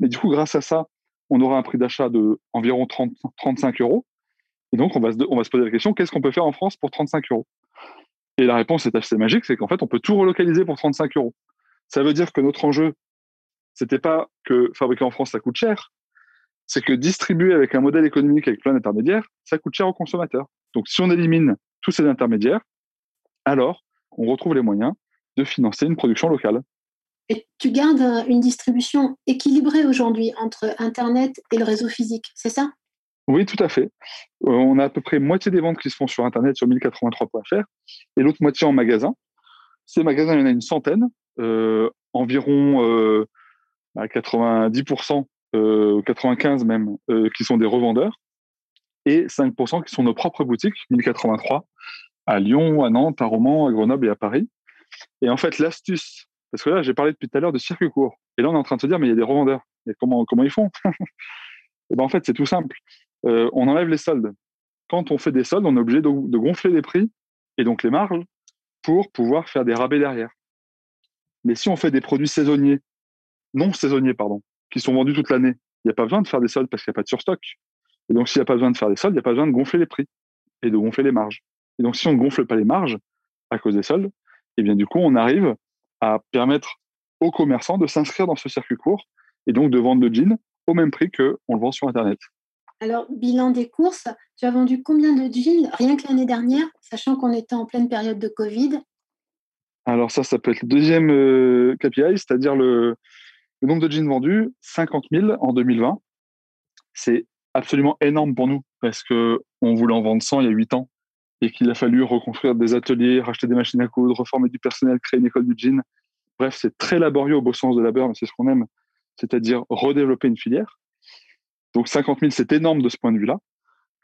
mais 0.00 0.08
du 0.08 0.16
coup, 0.16 0.30
grâce 0.30 0.54
à 0.54 0.62
ça, 0.62 0.86
on 1.28 1.40
aura 1.42 1.58
un 1.58 1.62
prix 1.62 1.76
d'achat 1.76 2.08
de 2.08 2.40
environ 2.54 2.86
30, 2.86 3.12
35 3.36 3.82
euros. 3.82 4.06
Et 4.72 4.76
donc, 4.76 4.96
on 4.96 5.00
va, 5.00 5.12
se, 5.12 5.50
poser 5.50 5.64
la 5.64 5.70
question, 5.70 5.94
qu'est-ce 5.94 6.10
qu'on 6.10 6.20
peut 6.20 6.30
faire 6.30 6.44
en 6.44 6.52
France 6.52 6.76
pour 6.76 6.90
35 6.90 7.24
euros? 7.30 7.46
Et 8.36 8.44
la 8.44 8.56
réponse 8.56 8.86
est 8.86 8.94
assez 8.94 9.16
magique, 9.16 9.44
c'est 9.44 9.56
qu'en 9.56 9.68
fait, 9.68 9.82
on 9.82 9.86
peut 9.86 10.00
tout 10.00 10.16
relocaliser 10.16 10.64
pour 10.64 10.76
35 10.76 11.16
euros. 11.16 11.34
Ça 11.88 12.02
veut 12.02 12.12
dire 12.12 12.32
que 12.32 12.40
notre 12.40 12.64
enjeu, 12.64 12.94
c'était 13.74 13.98
pas 13.98 14.28
que 14.44 14.70
fabriquer 14.74 15.04
en 15.04 15.10
France, 15.10 15.30
ça 15.30 15.40
coûte 15.40 15.56
cher, 15.56 15.90
c'est 16.66 16.84
que 16.84 16.92
distribuer 16.92 17.54
avec 17.54 17.74
un 17.74 17.80
modèle 17.80 18.04
économique 18.04 18.46
avec 18.46 18.60
plein 18.60 18.74
d'intermédiaires, 18.74 19.26
ça 19.44 19.58
coûte 19.58 19.74
cher 19.74 19.88
aux 19.88 19.94
consommateurs. 19.94 20.46
Donc, 20.74 20.86
si 20.86 21.00
on 21.00 21.10
élimine 21.10 21.56
tous 21.80 21.90
ces 21.90 22.06
intermédiaires, 22.06 22.60
alors 23.44 23.84
on 24.12 24.26
retrouve 24.26 24.54
les 24.54 24.62
moyens 24.62 24.92
de 25.36 25.44
financer 25.44 25.86
une 25.86 25.96
production 25.96 26.28
locale. 26.28 26.60
Et 27.30 27.46
tu 27.58 27.70
gardes 27.70 28.26
une 28.28 28.40
distribution 28.40 29.16
équilibrée 29.26 29.84
aujourd'hui 29.84 30.32
entre 30.38 30.74
Internet 30.78 31.40
et 31.52 31.58
le 31.58 31.64
réseau 31.64 31.88
physique, 31.88 32.26
c'est 32.34 32.50
ça? 32.50 32.70
Oui, 33.28 33.44
tout 33.44 33.62
à 33.62 33.68
fait. 33.68 33.90
On 34.40 34.78
a 34.78 34.84
à 34.84 34.88
peu 34.88 35.02
près 35.02 35.18
moitié 35.18 35.50
des 35.50 35.60
ventes 35.60 35.78
qui 35.78 35.90
se 35.90 35.96
font 35.96 36.06
sur 36.06 36.24
Internet, 36.24 36.56
sur 36.56 36.66
1083.fr, 36.66 37.62
et 38.16 38.22
l'autre 38.22 38.38
moitié 38.40 38.66
en 38.66 38.72
magasin. 38.72 39.14
Ces 39.84 40.02
magasins, 40.02 40.34
il 40.34 40.40
y 40.40 40.42
en 40.42 40.46
a 40.46 40.50
une 40.50 40.62
centaine, 40.62 41.04
euh, 41.38 41.90
environ 42.14 42.82
euh, 42.84 43.26
90% 43.96 45.26
euh, 45.54 46.02
95 46.02 46.64
même, 46.64 46.96
euh, 47.10 47.28
qui 47.36 47.44
sont 47.44 47.58
des 47.58 47.66
revendeurs, 47.66 48.18
et 49.04 49.26
5% 49.26 49.84
qui 49.84 49.94
sont 49.94 50.02
nos 50.02 50.14
propres 50.14 50.44
boutiques, 50.44 50.76
1083, 50.90 51.66
à 52.26 52.40
Lyon, 52.40 52.82
à 52.82 52.88
Nantes, 52.88 53.20
à 53.20 53.26
Romans, 53.26 53.66
à 53.66 53.72
Grenoble 53.72 54.06
et 54.06 54.10
à 54.10 54.16
Paris. 54.16 54.48
Et 55.20 55.28
en 55.28 55.36
fait, 55.36 55.58
l'astuce, 55.58 56.26
parce 56.50 56.62
que 56.62 56.70
là, 56.70 56.82
j'ai 56.82 56.94
parlé 56.94 57.12
depuis 57.12 57.28
tout 57.28 57.36
à 57.36 57.40
l'heure 57.42 57.52
de 57.52 57.58
circuit 57.58 57.90
court, 57.90 58.16
et 58.38 58.42
là, 58.42 58.48
on 58.48 58.54
est 58.54 58.58
en 58.58 58.62
train 58.62 58.76
de 58.76 58.80
se 58.80 58.86
dire, 58.86 58.98
mais 58.98 59.06
il 59.06 59.10
y 59.10 59.12
a 59.12 59.16
des 59.16 59.22
revendeurs, 59.22 59.60
comment, 60.00 60.24
ils 60.42 60.50
font? 60.50 60.70
Et 61.90 61.96
ben, 61.96 62.04
En 62.04 62.08
fait, 62.08 62.24
c'est 62.24 62.34
tout 62.34 62.46
simple. 62.46 62.76
Euh, 63.26 63.50
on 63.52 63.68
enlève 63.68 63.88
les 63.88 63.96
soldes. 63.96 64.32
Quand 64.88 65.10
on 65.10 65.18
fait 65.18 65.32
des 65.32 65.44
soldes, 65.44 65.66
on 65.66 65.76
est 65.76 65.80
obligé 65.80 66.00
de, 66.00 66.08
de 66.08 66.38
gonfler 66.38 66.70
les 66.70 66.82
prix, 66.82 67.10
et 67.58 67.64
donc 67.64 67.82
les 67.82 67.90
marges, 67.90 68.22
pour 68.82 69.10
pouvoir 69.12 69.48
faire 69.48 69.64
des 69.64 69.74
rabais 69.74 69.98
derrière. 69.98 70.30
Mais 71.44 71.54
si 71.54 71.68
on 71.68 71.76
fait 71.76 71.90
des 71.90 72.00
produits 72.00 72.28
saisonniers, 72.28 72.80
non 73.54 73.72
saisonniers, 73.72 74.14
pardon, 74.14 74.42
qui 74.70 74.80
sont 74.80 74.94
vendus 74.94 75.12
toute 75.12 75.30
l'année. 75.30 75.54
Il 75.84 75.88
n'y 75.88 75.90
a 75.92 75.94
pas 75.94 76.04
besoin 76.04 76.22
de 76.22 76.28
faire 76.28 76.40
des 76.40 76.48
soldes 76.48 76.68
parce 76.68 76.82
qu'il 76.82 76.90
n'y 76.90 76.94
a 76.94 76.98
pas 76.98 77.02
de 77.02 77.08
surstock. 77.08 77.40
Et 78.10 78.14
donc, 78.14 78.28
s'il 78.28 78.40
n'y 78.40 78.42
a 78.42 78.46
pas 78.46 78.54
besoin 78.54 78.70
de 78.70 78.76
faire 78.76 78.88
des 78.88 78.96
soldes, 78.96 79.14
il 79.14 79.16
n'y 79.16 79.20
a 79.20 79.22
pas 79.22 79.30
besoin 79.30 79.46
de 79.46 79.52
gonfler 79.52 79.78
les 79.78 79.86
prix 79.86 80.06
et 80.62 80.70
de 80.70 80.76
gonfler 80.76 81.04
les 81.04 81.12
marges. 81.12 81.42
Et 81.78 81.82
donc, 81.82 81.96
si 81.96 82.08
on 82.08 82.12
ne 82.12 82.18
gonfle 82.18 82.46
pas 82.46 82.56
les 82.56 82.64
marges 82.64 82.98
à 83.50 83.58
cause 83.58 83.74
des 83.74 83.82
soldes, 83.82 84.10
eh 84.56 84.62
bien, 84.62 84.74
du 84.74 84.86
coup, 84.86 84.98
on 84.98 85.14
arrive 85.14 85.54
à 86.00 86.20
permettre 86.32 86.80
aux 87.20 87.30
commerçants 87.30 87.78
de 87.78 87.86
s'inscrire 87.86 88.26
dans 88.26 88.36
ce 88.36 88.48
circuit 88.48 88.76
court 88.76 89.04
et 89.46 89.52
donc 89.52 89.70
de 89.70 89.78
vendre 89.78 90.02
le 90.02 90.12
jean 90.12 90.38
au 90.66 90.74
même 90.74 90.90
prix 90.90 91.10
qu'on 91.10 91.54
le 91.54 91.60
vend 91.60 91.72
sur 91.72 91.88
Internet. 91.88 92.18
Alors, 92.80 93.06
bilan 93.10 93.50
des 93.50 93.68
courses, 93.68 94.06
tu 94.36 94.44
as 94.44 94.50
vendu 94.52 94.82
combien 94.82 95.12
de 95.12 95.32
jeans 95.32 95.68
rien 95.72 95.96
que 95.96 96.06
l'année 96.06 96.26
dernière, 96.26 96.66
sachant 96.80 97.16
qu'on 97.16 97.32
était 97.32 97.56
en 97.56 97.66
pleine 97.66 97.88
période 97.88 98.20
de 98.20 98.28
Covid? 98.28 98.80
Alors 99.84 100.10
ça, 100.10 100.22
ça 100.22 100.38
peut 100.38 100.52
être 100.52 100.62
le 100.62 100.68
deuxième 100.68 101.10
euh, 101.10 101.74
KPI, 101.80 102.18
c'est-à-dire 102.18 102.54
le, 102.54 102.94
nombre 103.62 103.88
de 103.88 103.90
jeans 103.90 104.06
vendus, 104.06 104.52
50 104.60 105.06
000 105.10 105.32
en 105.40 105.52
2020. 105.52 105.98
C'est 106.92 107.26
absolument 107.54 107.96
énorme 108.00 108.34
pour 108.34 108.46
nous 108.46 108.62
parce 108.80 109.02
qu'on 109.02 109.74
voulait 109.74 109.94
en 109.94 110.02
vendre 110.02 110.22
100 110.22 110.42
il 110.42 110.44
y 110.44 110.48
a 110.48 110.52
8 110.52 110.74
ans 110.74 110.88
et 111.40 111.50
qu'il 111.50 111.70
a 111.70 111.74
fallu 111.74 112.02
reconstruire 112.02 112.54
des 112.54 112.74
ateliers, 112.74 113.20
racheter 113.20 113.46
des 113.46 113.54
machines 113.54 113.80
à 113.80 113.88
coudre, 113.88 114.14
reformer 114.14 114.48
du 114.48 114.58
personnel, 114.58 115.00
créer 115.00 115.18
une 115.18 115.26
école 115.26 115.46
du 115.46 115.54
jean. 115.56 115.82
Bref, 116.38 116.56
c'est 116.60 116.76
très 116.78 116.98
laborieux 116.98 117.36
au 117.36 117.42
beau 117.42 117.52
sens 117.52 117.74
de 117.74 117.82
labeur, 117.82 118.08
mais 118.08 118.14
c'est 118.14 118.26
ce 118.26 118.32
qu'on 118.36 118.48
aime, 118.48 118.66
c'est-à-dire 119.16 119.64
redévelopper 119.68 120.28
une 120.28 120.36
filière. 120.36 120.77
Donc 121.74 121.88
50 121.88 122.20
000, 122.20 122.30
c'est 122.30 122.52
énorme 122.52 122.82
de 122.82 122.88
ce 122.88 122.96
point 122.96 123.12
de 123.12 123.18
vue-là. 123.18 123.38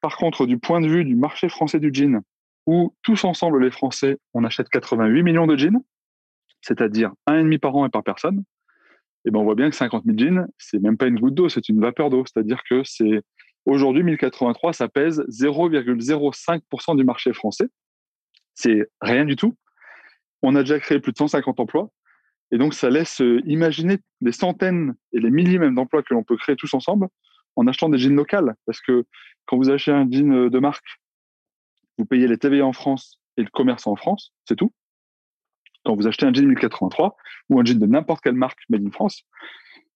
Par 0.00 0.16
contre, 0.16 0.46
du 0.46 0.58
point 0.58 0.80
de 0.80 0.88
vue 0.88 1.04
du 1.04 1.16
marché 1.16 1.48
français 1.48 1.80
du 1.80 1.90
jean, 1.92 2.20
où 2.66 2.94
tous 3.02 3.24
ensemble, 3.24 3.62
les 3.62 3.70
Français, 3.70 4.18
on 4.32 4.44
achète 4.44 4.68
88 4.68 5.22
millions 5.22 5.46
de 5.46 5.56
jeans, 5.56 5.82
c'est-à-dire 6.60 7.12
un 7.26 7.38
et 7.38 7.42
demi 7.42 7.58
par 7.58 7.74
an 7.76 7.86
et 7.86 7.90
par 7.90 8.02
personne, 8.02 8.44
et 9.24 9.30
ben 9.30 9.40
on 9.40 9.44
voit 9.44 9.54
bien 9.54 9.70
que 9.70 9.76
50 9.76 10.04
000 10.04 10.18
jeans, 10.18 10.46
c'est 10.58 10.78
même 10.78 10.96
pas 10.96 11.06
une 11.06 11.18
goutte 11.18 11.34
d'eau, 11.34 11.48
c'est 11.48 11.68
une 11.68 11.80
vapeur 11.80 12.10
d'eau. 12.10 12.24
C'est-à-dire 12.26 12.62
que 12.68 12.82
c'est 12.84 13.22
aujourd'hui 13.64 14.02
1083, 14.02 14.74
ça 14.74 14.88
pèse 14.88 15.20
0,05% 15.28 16.96
du 16.96 17.04
marché 17.04 17.32
français. 17.32 17.68
C'est 18.54 18.86
rien 19.00 19.24
du 19.24 19.36
tout. 19.36 19.54
On 20.42 20.54
a 20.54 20.60
déjà 20.60 20.78
créé 20.78 21.00
plus 21.00 21.12
de 21.12 21.16
150 21.16 21.58
emplois. 21.58 21.90
Et 22.50 22.58
donc, 22.58 22.74
ça 22.74 22.90
laisse 22.90 23.22
euh, 23.22 23.40
imaginer 23.46 23.98
des 24.20 24.32
centaines 24.32 24.94
et 25.12 25.20
des 25.20 25.30
milliers 25.30 25.58
même 25.58 25.74
d'emplois 25.74 26.02
que 26.02 26.12
l'on 26.12 26.22
peut 26.22 26.36
créer 26.36 26.56
tous 26.56 26.72
ensemble 26.74 27.08
en 27.56 27.66
achetant 27.66 27.88
des 27.88 27.98
jeans 27.98 28.14
locales. 28.14 28.54
Parce 28.66 28.80
que 28.80 29.04
quand 29.46 29.56
vous 29.56 29.70
achetez 29.70 29.92
un 29.92 30.06
jean 30.10 30.32
euh, 30.32 30.50
de 30.50 30.58
marque, 30.58 31.00
vous 31.98 32.06
payez 32.06 32.26
les 32.26 32.38
TVA 32.38 32.64
en 32.64 32.72
France 32.72 33.20
et 33.36 33.42
le 33.42 33.50
commerce 33.50 33.86
en 33.86 33.96
France, 33.96 34.32
c'est 34.44 34.56
tout 34.56 34.72
quand 35.84 35.94
vous 35.94 36.06
achetez 36.06 36.26
un 36.26 36.32
jean 36.32 36.46
1083 36.46 37.16
ou 37.50 37.60
un 37.60 37.64
jean 37.64 37.78
de 37.78 37.86
n'importe 37.86 38.22
quelle 38.22 38.34
marque 38.34 38.58
made 38.68 38.84
in 38.84 38.90
France, 38.90 39.22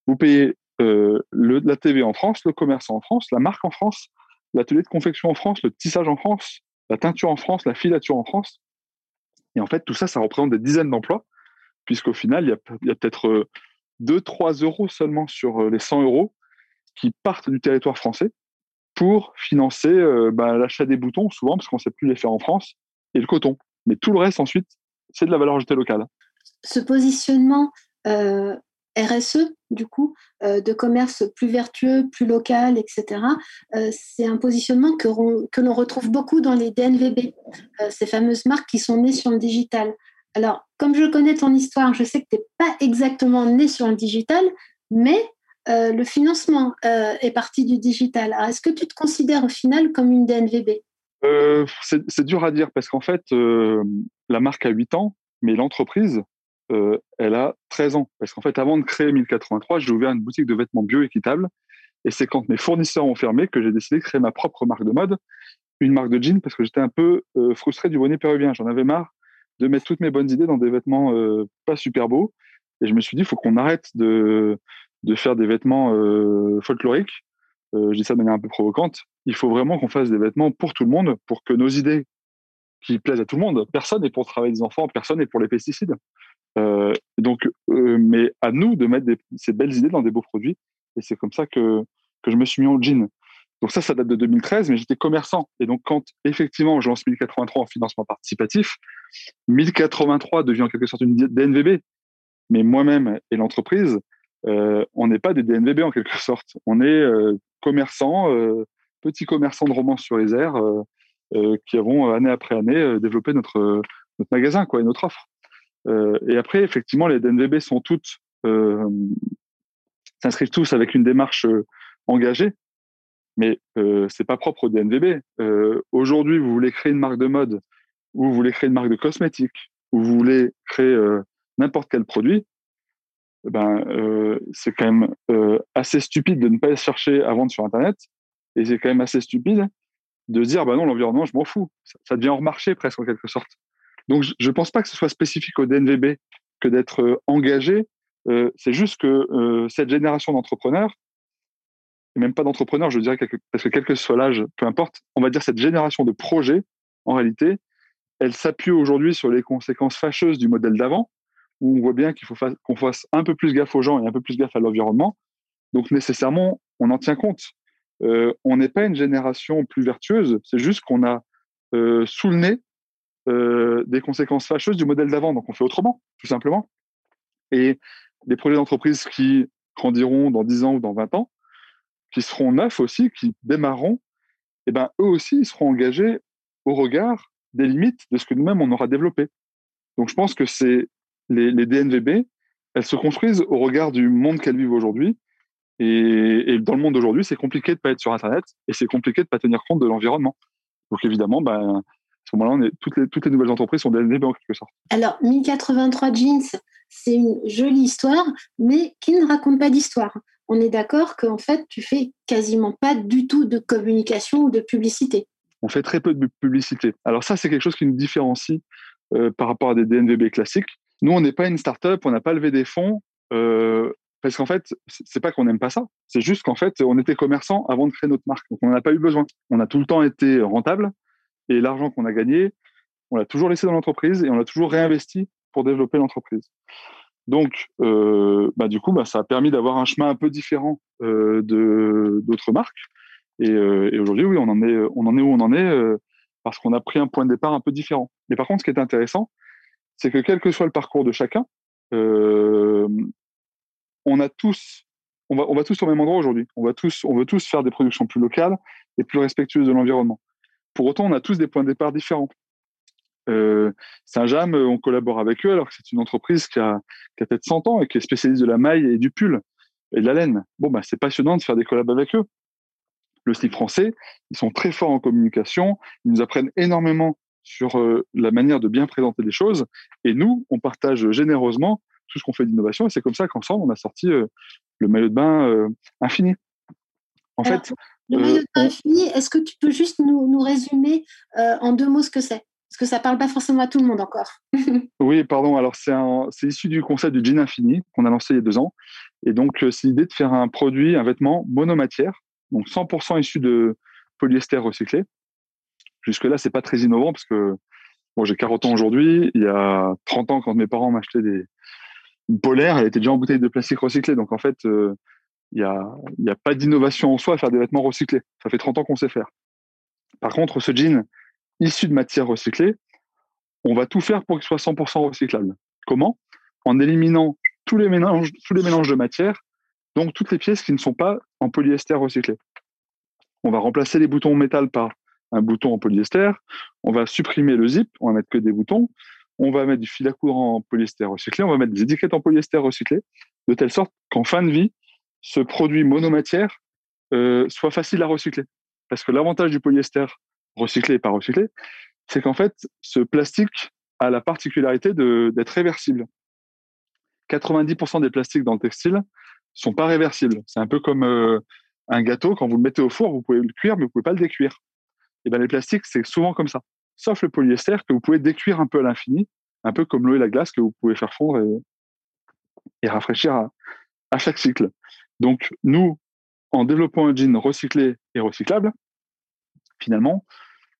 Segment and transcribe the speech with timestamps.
[0.06, 4.08] vous payez euh, la TV en France, le commerce en France, la marque en France,
[4.54, 8.16] l'atelier de confection en France, le tissage en France, la teinture en France, la filature
[8.16, 8.60] en France.
[9.56, 11.24] Et en fait, tout ça, ça représente des dizaines d'emplois,
[11.84, 12.50] puisqu'au final, il
[12.86, 13.48] y a, peut-être
[14.00, 16.34] 2-3 euh, euros seulement sur les 100 euros
[17.00, 18.30] qui partent du territoire français
[18.94, 19.92] pour financer
[20.32, 22.74] bah, l'achat des boutons, souvent, parce qu'on ne sait plus les faire en France,
[23.14, 23.56] et le coton.
[23.86, 24.66] Mais tout le reste, ensuite,
[25.10, 26.06] c'est de la valeur ajoutée locale.
[26.64, 27.70] Ce positionnement
[28.06, 28.56] euh,
[28.96, 33.22] RSE, du coup, euh, de commerce plus vertueux, plus local, etc.,
[33.74, 35.08] euh, c'est un positionnement que,
[35.48, 37.32] que l'on retrouve beaucoup dans les DNVB,
[37.90, 39.94] ces fameuses marques qui sont nées sur le digital.
[40.34, 43.88] Alors, comme je connais ton histoire, je sais que tu n'es pas exactement né sur
[43.88, 44.44] le digital,
[44.90, 45.18] mais
[45.68, 48.34] le financement est parti du digital.
[48.48, 50.80] est-ce que tu te considères au final comme une DNVB
[51.24, 53.82] euh, c'est dur à dire parce qu'en fait, euh,
[54.28, 56.22] la marque a 8 ans, mais l'entreprise,
[56.70, 58.10] euh, elle a 13 ans.
[58.18, 61.48] Parce qu'en fait, avant de créer 1083, j'ai ouvert une boutique de vêtements bio-équitables.
[62.04, 64.84] Et c'est quand mes fournisseurs ont fermé que j'ai décidé de créer ma propre marque
[64.84, 65.16] de mode,
[65.80, 67.22] une marque de jeans, parce que j'étais un peu
[67.56, 68.52] frustré du bonnet péruvien.
[68.54, 69.12] J'en avais marre
[69.58, 71.12] de mettre toutes mes bonnes idées dans des vêtements
[71.66, 72.32] pas super beaux.
[72.80, 74.58] Et je me suis dit, il faut qu'on arrête de,
[75.04, 75.92] de faire des vêtements
[76.62, 77.24] folkloriques.
[77.72, 80.50] je dis ça de manière un peu provocante il faut vraiment qu'on fasse des vêtements
[80.50, 82.06] pour tout le monde, pour que nos idées
[82.80, 85.38] qui plaisent à tout le monde, personne n'est pour travailler des enfants, personne n'est pour
[85.38, 85.94] les pesticides.
[86.56, 90.56] Euh, donc, euh, mais à nous de mettre ces belles idées dans des beaux produits.
[90.96, 91.82] Et c'est comme ça que,
[92.22, 93.08] que je me suis mis en jean.
[93.60, 95.50] Donc ça, ça date de 2013, mais j'étais commerçant.
[95.60, 98.76] Et donc quand effectivement je lance 1083 en financement participatif,
[99.48, 101.82] 1083 devient en quelque sorte une DNVB.
[102.48, 104.00] Mais moi-même et l'entreprise, euh,
[104.44, 106.56] on n'est pas des DNVB en quelque sorte.
[106.66, 107.04] On est
[107.60, 108.28] commerçant,
[109.02, 110.82] petits commerçants de romans sur les airs euh,
[111.34, 113.82] euh, qui avons année après année euh, développé notre,
[114.30, 115.28] magasin quoi, et notre offre.
[116.28, 118.18] et après, effectivement, les DNVB sont toutes
[120.20, 121.46] s'inscrivent tous avec une démarche
[122.08, 122.52] engagée,
[123.36, 125.20] mais euh, c'est pas propre au DNVB.
[125.92, 127.60] Aujourd'hui, vous voulez créer une marque de mode,
[128.14, 130.98] ou vous voulez créer une marque de cosmétiques, ou vous voulez créer
[131.58, 132.44] n'importe quel produit,
[133.46, 135.14] eh ben, c'est quand même
[135.74, 137.96] assez stupide de ne pas chercher à vendre sur Internet
[138.56, 139.68] et c'est quand même assez stupide
[140.28, 141.70] de dire, bah non, l'environnement, je m'en fous.
[142.04, 143.48] Ça, devient hors marché presque en quelque sorte.
[144.08, 146.16] Donc, je ne pense pas que ce soit spécifique au DNVB
[146.60, 147.86] que d'être euh, engagé.
[148.28, 150.92] Euh, c'est juste que euh, cette génération d'entrepreneurs,
[152.16, 153.16] et même pas d'entrepreneurs, je dirais,
[153.52, 156.62] parce que quel que soit l'âge, peu importe, on va dire cette génération de projets,
[157.04, 157.56] en réalité,
[158.18, 161.10] elle s'appuie aujourd'hui sur les conséquences fâcheuses du modèle d'avant,
[161.60, 164.06] où on voit bien qu'il faut qu'on fasse un peu plus gaffe aux gens et
[164.06, 165.16] un peu plus gaffe à l'environnement.
[165.72, 167.42] Donc nécessairement, on en tient compte.
[168.02, 171.24] Euh, on n'est pas une génération plus vertueuse, c'est juste qu'on a
[171.74, 172.62] euh, sous le nez
[173.28, 176.70] euh, des conséquences fâcheuses du modèle d'avant, donc on fait autrement, tout simplement.
[177.50, 177.80] Et
[178.26, 179.46] des projets d'entreprise qui
[179.76, 181.30] grandiront dans 10 ans ou dans 20 ans,
[182.12, 184.00] qui seront neufs aussi, qui démarreront,
[184.66, 186.20] eh ben, eux aussi, ils seront engagés
[186.64, 189.28] au regard des limites de ce que nous-mêmes, on aura développé.
[189.96, 190.88] Donc je pense que c'est
[191.28, 192.26] les, les DNVB,
[192.74, 195.16] elles se construisent au regard du monde qu'elles vivent aujourd'hui
[195.78, 199.22] et, dans le monde d'aujourd'hui, c'est compliqué de pas être sur Internet et c'est compliqué
[199.22, 200.36] de pas tenir compte de l'environnement.
[200.90, 201.82] Donc évidemment, ben, à
[202.30, 204.70] ce moment-là, toutes, les, toutes les nouvelles entreprises sont des en quelque sorte.
[204.90, 208.24] Alors, 1083 Jeans, c'est une jolie histoire,
[208.58, 210.18] mais qui ne raconte pas d'histoire.
[210.48, 214.60] On est d'accord qu'en fait, tu fais quasiment pas du tout de communication ou de
[214.60, 215.26] publicité.
[215.60, 216.94] On fait très peu de publicité.
[217.04, 218.60] Alors ça, c'est quelque chose qui nous différencie
[219.14, 220.78] euh, par rapport à des DNVB classiques.
[221.02, 223.02] Nous, on n'est pas une start-up, on n'a pas levé des fonds.
[223.32, 226.98] Euh, parce qu'en fait, c'est pas qu'on n'aime pas ça, c'est juste qu'en fait, on
[226.98, 229.24] était commerçant avant de créer notre marque, donc on n'en a pas eu besoin.
[229.50, 230.90] On a tout le temps été rentable
[231.48, 232.52] et l'argent qu'on a gagné,
[233.10, 236.50] on l'a toujours laissé dans l'entreprise et on l'a toujours réinvesti pour développer l'entreprise.
[237.28, 240.80] Donc, euh, bah, du coup, bah, ça a permis d'avoir un chemin un peu différent
[241.02, 242.78] euh, de d'autres marques.
[243.38, 245.96] Et, et aujourd'hui, oui, on en est, on en est où on en est
[246.42, 248.10] parce qu'on a pris un point de départ un peu différent.
[248.28, 249.30] Mais par contre, ce qui est intéressant,
[249.98, 251.44] c'est que quel que soit le parcours de chacun,
[251.92, 252.88] euh,
[254.04, 254.86] on a tous,
[255.28, 256.46] on va, on va tous au même endroit aujourd'hui.
[256.56, 258.56] On va tous, on veut tous faire des productions plus locales
[258.96, 260.20] et plus respectueuses de l'environnement.
[260.72, 262.28] Pour autant, on a tous des points de départ différents.
[263.28, 263.72] Euh,
[264.06, 266.80] Saint-James, on collabore avec eux alors que c'est une entreprise qui a,
[267.16, 269.40] qui a peut-être 100 ans et qui est spécialiste de la maille et du pull
[269.94, 270.44] et de la laine.
[270.58, 272.24] Bon, bah, c'est passionnant de faire des collabs avec eux.
[273.24, 273.92] Le slip français,
[274.30, 278.68] ils sont très forts en communication, ils nous apprennent énormément sur euh, la manière de
[278.68, 279.66] bien présenter des choses.
[280.04, 282.86] Et nous, on partage généreusement tout ce qu'on fait d'innovation.
[282.86, 284.26] Et c'est comme ça qu'ensemble, on a sorti euh,
[284.78, 285.68] le maillot de bain euh,
[286.00, 286.34] infini.
[287.36, 287.72] En fait,
[288.08, 291.04] le maillot de bain infini, est-ce que tu peux juste nous, nous résumer
[291.36, 292.44] en deux mots ce que c'est?
[292.68, 294.30] Parce que ça parle pas forcément à tout le monde encore.
[295.00, 295.56] oui, pardon.
[295.56, 298.58] Alors, c'est issu du concept du jean infini qu'on a lancé il y a deux
[298.58, 298.74] ans.
[299.24, 302.12] Et donc, c'est l'idée de faire un produit, un vêtement monomatière,
[302.50, 303.76] donc 100% issu de
[304.18, 305.04] polyester recyclé.
[306.08, 307.54] Jusque-là, c'est pas très innovant parce que
[308.16, 309.30] bon, j'ai 40 ans aujourd'hui.
[309.34, 311.44] Il y a 30 ans, quand mes parents m'achetaient des
[312.30, 314.14] une polaire, elle était déjà en bouteille de plastique recyclé.
[314.14, 314.94] Donc, en fait, euh,
[315.52, 318.20] il n'y a, a pas d'innovation en soi à faire des vêtements recyclés.
[318.42, 319.26] Ça fait 30 ans qu'on sait faire.
[320.20, 321.04] Par contre, ce jean
[321.60, 322.74] issu de matière recyclée,
[323.64, 325.54] on va tout faire pour qu'il soit 100% recyclable.
[325.86, 326.18] Comment?
[326.64, 327.36] En éliminant
[327.66, 329.42] tous les mélanges, tous les mélanges de matière,
[329.94, 332.34] donc toutes les pièces qui ne sont pas en polyester recyclé.
[333.44, 334.90] On va remplacer les boutons métal par
[335.32, 336.30] un bouton en polyester.
[336.82, 338.88] On va supprimer le zip, on va mettre que des boutons.
[339.38, 341.44] On va mettre du fil à courant en polyester recyclé.
[341.44, 343.00] On va mettre des étiquettes en polyester recyclé,
[343.46, 344.72] de telle sorte qu'en fin de vie,
[345.20, 346.58] ce produit monomatière
[347.14, 348.44] euh, soit facile à recycler.
[348.88, 350.06] Parce que l'avantage du polyester
[350.56, 351.46] recyclé et pas recyclé,
[352.08, 353.70] c'est qu'en fait, ce plastique
[354.00, 356.06] a la particularité d'être réversible.
[357.30, 359.02] 90% des plastiques dans le textile
[359.54, 360.42] sont pas réversibles.
[360.46, 361.40] C'est un peu comme euh,
[361.88, 364.02] un gâteau, quand vous le mettez au four, vous pouvez le cuire, mais vous pouvez
[364.02, 364.58] pas le décuire.
[365.28, 366.62] Et ben les plastiques, c'est souvent comme ça.
[366.96, 369.28] Sauf le polyester que vous pouvez décuire un peu à l'infini,
[369.62, 371.60] un peu comme l'eau et la glace que vous pouvez faire fondre
[372.82, 373.52] et, rafraîchir à,
[374.10, 374.70] à, chaque cycle.
[375.20, 375.98] Donc nous,
[376.50, 378.72] en développant un jean recyclé et recyclable,
[379.82, 380.24] finalement,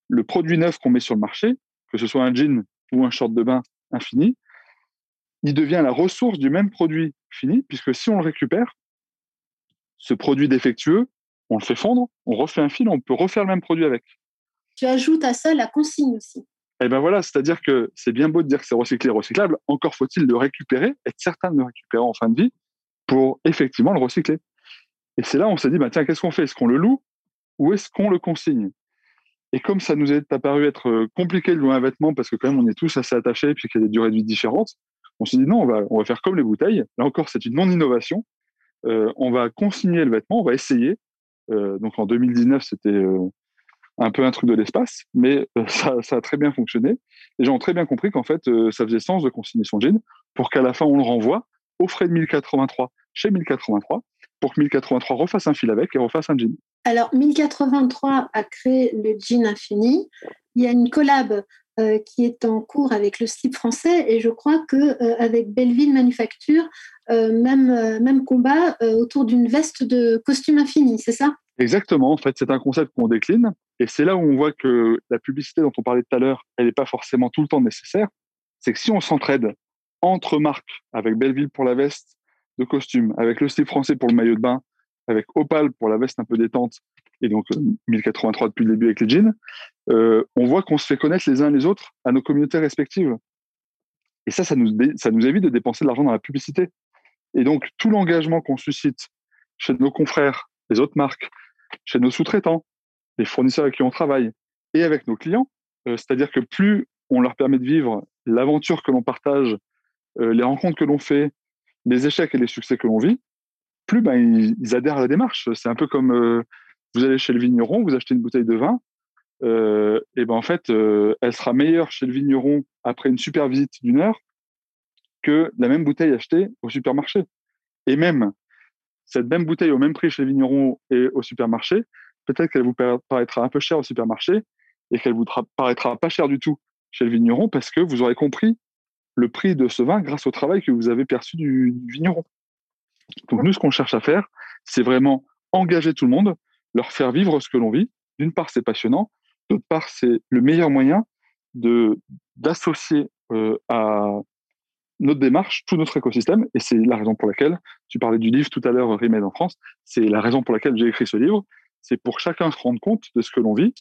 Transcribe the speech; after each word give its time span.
le 0.09 0.25
produit 0.25 0.57
neuf 0.57 0.79
qu'on 0.79 0.89
met 0.89 1.01
sur 1.01 1.15
le 1.15 1.21
marché, 1.21 1.53
que 1.93 1.99
ce 1.99 2.07
soit 2.07 2.25
un 2.25 2.33
jean 2.33 2.65
ou 2.93 3.05
un 3.05 3.11
short 3.11 3.35
de 3.35 3.43
bain 3.43 3.63
infini, 3.93 4.35
il 5.43 5.53
devient 5.53 5.83
la 5.85 5.93
ressource 5.93 6.39
du 6.39 6.49
même 6.49 6.71
produit 6.71 7.15
fini, 7.29 7.61
puisque 7.69 7.95
si 7.95 8.09
on 8.09 8.17
le 8.17 8.25
récupère, 8.25 8.79
ce 9.99 10.15
produit 10.15 10.49
défectueux, 10.49 11.07
on 11.51 11.59
le 11.59 11.65
fait 11.65 11.77
fondre, 11.77 12.09
on 12.25 12.35
refait 12.35 12.63
un 12.63 12.71
fil, 12.71 12.89
on 12.89 12.99
peut 12.99 13.13
refaire 13.13 13.45
le 13.45 13.49
même 13.49 13.61
produit 13.61 13.85
avec. 13.85 14.18
Tu 14.79 14.87
ajoutes 14.87 15.25
à 15.25 15.35
ça 15.35 15.55
la 15.55 15.67
consigne 15.67 16.15
aussi. 16.15 16.47
Eh 16.81 16.89
ben 16.89 17.01
voilà, 17.01 17.21
c'est-à-dire 17.21 17.61
que 17.61 17.91
c'est 17.97 18.13
bien 18.13 18.29
beau 18.29 18.45
de 18.45 18.47
dire 18.47 18.61
que 18.61 18.65
c'est 18.65 18.77
recyclé, 18.77 19.11
recyclable, 19.11 19.57
encore 19.67 19.97
faut-il 19.97 20.25
le 20.25 20.37
récupérer, 20.37 20.95
être 21.05 21.17
certain 21.17 21.51
de 21.51 21.59
le 21.59 21.65
récupérer 21.65 22.05
en 22.05 22.15
fin 22.15 22.29
de 22.29 22.41
vie 22.43 22.53
pour 23.09 23.41
effectivement 23.45 23.93
le 23.93 23.99
recycler. 23.99 24.39
Et 25.17 25.25
c'est 25.25 25.37
là 25.37 25.49
où 25.49 25.51
on 25.51 25.57
s'est 25.57 25.71
dit, 25.71 25.79
bah, 25.79 25.91
tiens, 25.91 26.05
qu'est-ce 26.05 26.21
qu'on 26.21 26.31
fait? 26.31 26.45
Est-ce 26.45 26.55
qu'on 26.55 26.69
le 26.69 26.77
loue 26.77 27.03
ou 27.59 27.73
est-ce 27.73 27.91
qu'on 27.91 28.09
le 28.09 28.21
consigne? 28.21 28.71
Et 29.53 29.59
comme 29.59 29.81
ça 29.81 29.97
nous 29.97 30.13
est 30.13 30.33
apparu 30.33 30.65
être 30.65 30.89
euh, 30.89 31.09
compliqué 31.17 31.57
de 31.57 31.59
louer 31.59 31.75
un 31.75 31.81
vêtement 31.81 32.15
parce 32.15 32.31
que 32.31 32.37
quand 32.37 32.53
même 32.53 32.61
on 32.61 32.69
est 32.69 32.79
tous 32.79 32.97
assez 32.99 33.17
attachés 33.17 33.55
puis 33.55 33.67
qu'il 33.69 33.81
y 33.81 33.85
a 33.85 33.87
des 33.89 33.91
durées 33.91 34.11
de 34.11 34.15
vie 34.15 34.23
différentes, 34.23 34.75
on 35.19 35.25
s'est 35.25 35.39
dit 35.39 35.47
non, 35.47 35.63
on 35.91 35.99
va, 35.99 36.05
faire 36.05 36.23
comme 36.23 36.37
les 36.37 36.45
bouteilles. 36.45 36.85
Là 36.99 37.05
encore, 37.05 37.31
c'est 37.31 37.45
une 37.45 37.55
non-innovation. 37.55 38.25
Euh, 38.87 39.13
on 39.17 39.33
va 39.33 39.51
consigner 39.51 40.05
le 40.05 40.13
vêtement, 40.13 40.39
on 40.39 40.45
va 40.45 40.55
essayer. 40.55 40.99
Euh, 41.51 41.81
donc 41.81 41.99
en 41.99 42.07
2019, 42.07 42.63
c'était 42.63 43.03
un 43.99 44.11
peu 44.11 44.25
un 44.25 44.31
truc 44.31 44.49
de 44.49 44.55
l'espace, 44.55 45.05
mais 45.15 45.49
euh, 45.57 45.65
ça, 45.69 45.97
ça, 46.03 46.17
a 46.17 46.21
très 46.21 46.37
bien 46.37 46.53
fonctionné. 46.53 46.99
Les 47.39 47.45
gens 47.45 47.55
ont 47.55 47.59
très 47.59 47.75
bien 47.75 47.87
compris 47.87 48.11
qu'en 48.11 48.23
fait, 48.23 48.47
euh, 48.49 48.71
ça 48.71 48.85
faisait 48.85 49.01
sens 49.01 49.23
de 49.23 49.31
consigner 49.31 49.65
son 49.65 49.81
jean 49.81 50.01
pour 50.35 50.51
qu'à 50.51 50.63
la 50.63 50.73
fin, 50.73 50.87
on 50.87 50.97
le 50.97 51.03
renvoie 51.03 51.47
au 51.79 51.89
frais 51.89 52.09
de 52.09 52.13
1083 52.13 52.91
chez 53.15 53.31
1083 53.31 54.03
pour 54.41 54.55
que 54.55 54.61
1083 54.61 55.17
refasse 55.17 55.47
un 55.47 55.55
fil 55.55 55.71
avec 55.71 55.91
et 55.95 55.99
refasse 55.99 56.31
un 56.31 56.39
jean. 56.39 56.57
Alors, 56.85 57.13
1083 57.15 58.31
a 58.33 58.45
créé 58.45 58.95
le 58.95 59.17
jean 59.19 59.47
infini. 59.47 60.09
Il 60.55 60.63
y 60.63 60.67
a 60.67 60.71
une 60.71 60.91
collab 60.91 61.43
euh, 61.79 61.99
qui 62.05 62.25
est 62.25 62.45
en 62.45 62.61
cours 62.61 62.93
avec 62.93 63.21
le 63.21 63.29
slip 63.29 63.55
français 63.55 64.07
et 64.09 64.19
je 64.19 64.31
crois 64.31 64.65
que 64.67 64.77
euh, 64.77 65.15
avec 65.21 65.53
Belleville 65.53 65.93
Manufacture, 65.93 66.65
euh, 67.09 67.33
même, 67.33 68.03
même 68.03 68.25
combat 68.25 68.77
autour 68.81 69.25
d'une 69.25 69.47
veste 69.47 69.85
de 69.85 70.21
costume 70.25 70.59
infini, 70.59 70.99
c'est 70.99 71.13
ça? 71.13 71.35
Exactement, 71.59 72.13
en 72.13 72.17
fait, 72.17 72.35
c'est 72.37 72.51
un 72.51 72.59
concept 72.59 72.91
qu'on 72.97 73.07
décline 73.07 73.53
et 73.81 73.87
c'est 73.87 74.05
là 74.05 74.17
où 74.17 74.21
on 74.21 74.37
voit 74.37 74.53
que 74.53 74.99
la 75.11 75.19
publicité 75.19 75.61
dont 75.61 75.73
on 75.77 75.83
parlait 75.83 76.03
tout 76.03 76.17
à 76.17 76.19
l'heure, 76.19 76.45
elle 76.57 76.67
n'est 76.67 76.73
pas 76.73 76.87
forcément 76.87 77.31
tout 77.31 77.43
le 77.43 77.49
temps 77.49 77.61
nécessaire. 77.61 78.09
C'est 78.61 78.73
que 78.73 78.79
si 78.79 78.91
on 78.91 79.01
s'entraide 79.01 79.55
entre 80.03 80.39
marques, 80.39 80.83
avec 80.93 81.15
Belleville 81.15 81.49
pour 81.49 81.65
la 81.65 81.75
veste 81.75 82.17
de 82.59 82.65
costume, 82.65 83.15
avec 83.19 83.41
le 83.41 83.49
slip 83.49 83.69
français 83.69 83.97
pour 83.97 84.09
le 84.09 84.15
maillot 84.15 84.35
de 84.35 84.41
bain, 84.41 84.63
avec 85.07 85.27
Opal 85.37 85.73
pour 85.73 85.89
la 85.89 85.97
veste 85.97 86.19
un 86.19 86.25
peu 86.25 86.37
détente, 86.37 86.79
et 87.21 87.29
donc 87.29 87.47
1083 87.89 88.49
depuis 88.49 88.65
le 88.65 88.73
début 88.73 88.87
avec 88.87 89.01
les 89.01 89.09
jeans, 89.09 89.35
euh, 89.91 90.25
on 90.37 90.47
voit 90.47 90.63
qu'on 90.63 90.79
se 90.79 90.87
fait 90.87 90.97
connaître 90.97 91.29
les 91.31 91.43
uns 91.43 91.51
les 91.51 91.67
autres 91.67 91.93
à 92.05 92.13
nos 92.13 92.23
communautés 92.23 92.59
respectives. 92.59 93.17
Et 94.27 94.31
ça, 94.31 94.45
ça 94.45 94.57
nous 94.57 95.27
évite 95.27 95.43
de 95.43 95.49
dépenser 95.49 95.85
de 95.85 95.89
l'argent 95.89 96.05
dans 96.05 96.13
la 96.13 96.19
publicité. 96.19 96.69
Et 97.35 97.45
donc, 97.45 97.69
tout 97.79 97.91
l'engagement 97.91 98.41
qu'on 98.41 98.57
suscite 98.57 99.09
chez 99.57 99.73
nos 99.75 99.91
confrères, 99.91 100.51
les 100.71 100.81
autres 100.81 100.93
marques, 100.97 101.31
chez 101.85 101.99
nos 101.99 102.11
sous-traitants, 102.11 102.65
les 103.19 103.25
fournisseurs 103.25 103.65
avec 103.65 103.77
qui 103.77 103.83
on 103.83 103.91
travaille, 103.91 104.31
et 104.75 104.83
avec 104.85 105.07
nos 105.07 105.17
clients, 105.17 105.51
euh, 105.87 105.97
c'est-à-dire 105.97 106.31
que 106.31 106.41
plus 106.41 106.89
on 107.11 107.21
leur 107.21 107.37
permet 107.37 107.59
de 107.59 107.65
vivre 107.65 108.07
l'aventure 108.27 108.83
que 108.83 108.91
l'on 108.91 109.03
partage, 109.03 109.57
euh, 110.21 110.33
les 110.33 110.43
rencontres 110.43 110.77
que 110.77 110.85
l'on 110.85 110.99
fait, 110.99 111.33
les 111.85 112.07
échecs 112.07 112.35
et 112.35 112.39
les 112.39 112.47
succès 112.47 112.77
que 112.77 112.87
l'on 112.87 112.99
vit, 112.99 113.21
plus 113.87 114.03
ben, 114.03 114.15
ils, 114.15 114.77
adhèrent 114.77 114.99
à 114.99 115.01
la 115.01 115.09
démarche. 115.09 115.49
C'est 115.55 115.69
un 115.69 115.75
peu 115.75 115.87
comme 115.87 116.13
euh, 116.13 116.43
vous 116.95 117.05
allez 117.05 117.19
chez 117.19 117.33
le 117.33 117.41
vigneron, 117.41 117.83
vous 117.83 117.95
achetez 117.95 118.15
une 118.15 118.21
bouteille 118.21 118.45
de 118.45 118.55
vin, 118.55 118.81
et 119.41 120.25
ben 120.25 120.35
en 120.35 120.43
fait, 120.43 120.69
elle 120.69 121.33
sera 121.33 121.53
meilleure 121.53 121.93
chez 121.93 122.07
le 122.07 122.13
vigneron 122.13 122.65
après 122.83 123.09
une 123.09 123.19
super 123.19 123.47
visite 123.49 123.71
d'une 123.83 124.01
heure 124.01 124.19
que 125.23 125.53
la 125.59 125.69
même 125.69 125.85
bouteille 125.85 126.13
achetée 126.13 126.49
au 126.63 126.69
supermarché. 126.69 127.23
Et 127.87 127.95
même 127.95 128.33
cette 129.09 129.27
même 129.27 129.45
bouteille 129.45 129.71
au 129.71 129.79
même 129.79 129.93
prix 129.93 130.11
chez 130.11 130.23
le 130.23 130.29
vigneron 130.29 130.81
et 130.91 131.09
au 131.15 131.23
supermarché, 131.23 131.85
peut-être 132.29 132.51
qu'elle 132.51 132.63
vous 132.63 132.75
paraîtra 133.09 133.43
un 133.43 133.49
peu 133.49 133.59
chère 133.59 133.79
au 133.79 133.83
supermarché 133.83 134.43
et 134.91 134.99
qu'elle 134.99 135.15
vous 135.15 135.25
paraîtra 135.57 135.97
pas 135.97 136.09
chère 136.09 136.29
du 136.29 136.39
tout 136.39 136.59
chez 136.91 137.05
le 137.05 137.11
vigneron 137.11 137.49
parce 137.49 137.71
que 137.71 137.81
vous 137.81 138.03
aurez 138.03 138.15
compris 138.15 138.59
le 139.17 139.29
prix 139.29 139.57
de 139.57 139.67
ce 139.67 139.83
vin 139.83 140.01
grâce 140.01 140.27
au 140.27 140.31
travail 140.31 140.63
que 140.63 140.71
vous 140.71 140.89
avez 140.89 141.05
perçu 141.05 141.37
du, 141.37 141.75
vigneron. 141.89 142.25
Donc 143.31 143.43
nous, 143.43 143.53
ce 143.53 143.59
qu'on 143.59 143.71
cherche 143.71 143.95
à 143.95 144.01
faire, 144.01 144.29
c'est 144.65 144.83
vraiment 144.83 145.25
engager 145.53 145.95
tout 145.95 146.05
le 146.05 146.11
monde, 146.11 146.35
leur 146.75 146.93
faire 146.93 147.11
vivre 147.11 147.41
ce 147.41 147.49
que 147.49 147.57
l'on 147.57 147.71
vit. 147.71 147.91
D'une 148.19 148.33
part, 148.33 148.51
c'est 148.51 148.63
passionnant. 148.63 149.11
D'autre 149.49 149.65
part, 149.69 149.89
c'est 149.89 150.21
le 150.29 150.41
meilleur 150.41 150.71
moyen 150.71 151.05
d'associer 152.37 153.11
euh, 153.33 153.57
à 153.69 154.21
notre 155.01 155.21
démarche 155.21 155.65
tout 155.67 155.77
notre 155.77 155.97
écosystème. 155.97 156.47
Et 156.55 156.61
c'est 156.61 156.77
la 156.77 156.97
raison 156.97 157.15
pour 157.15 157.29
laquelle, 157.29 157.59
tu 157.89 157.99
parlais 157.99 158.19
du 158.19 158.31
livre 158.31 158.51
tout 158.51 158.61
à 158.65 158.71
l'heure, 158.71 158.89
Remède 158.89 159.25
en 159.25 159.31
France, 159.31 159.57
c'est 159.85 160.07
la 160.07 160.21
raison 160.21 160.43
pour 160.43 160.55
laquelle 160.55 160.77
j'ai 160.77 160.87
écrit 160.87 161.07
ce 161.07 161.17
livre. 161.17 161.45
C'est 161.83 161.97
pour 161.97 162.21
chacun 162.21 162.51
se 162.51 162.59
rendre 162.59 162.81
compte 162.81 163.05
de 163.15 163.23
ce 163.23 163.31
que 163.31 163.41
l'on 163.41 163.55
vit 163.55 163.75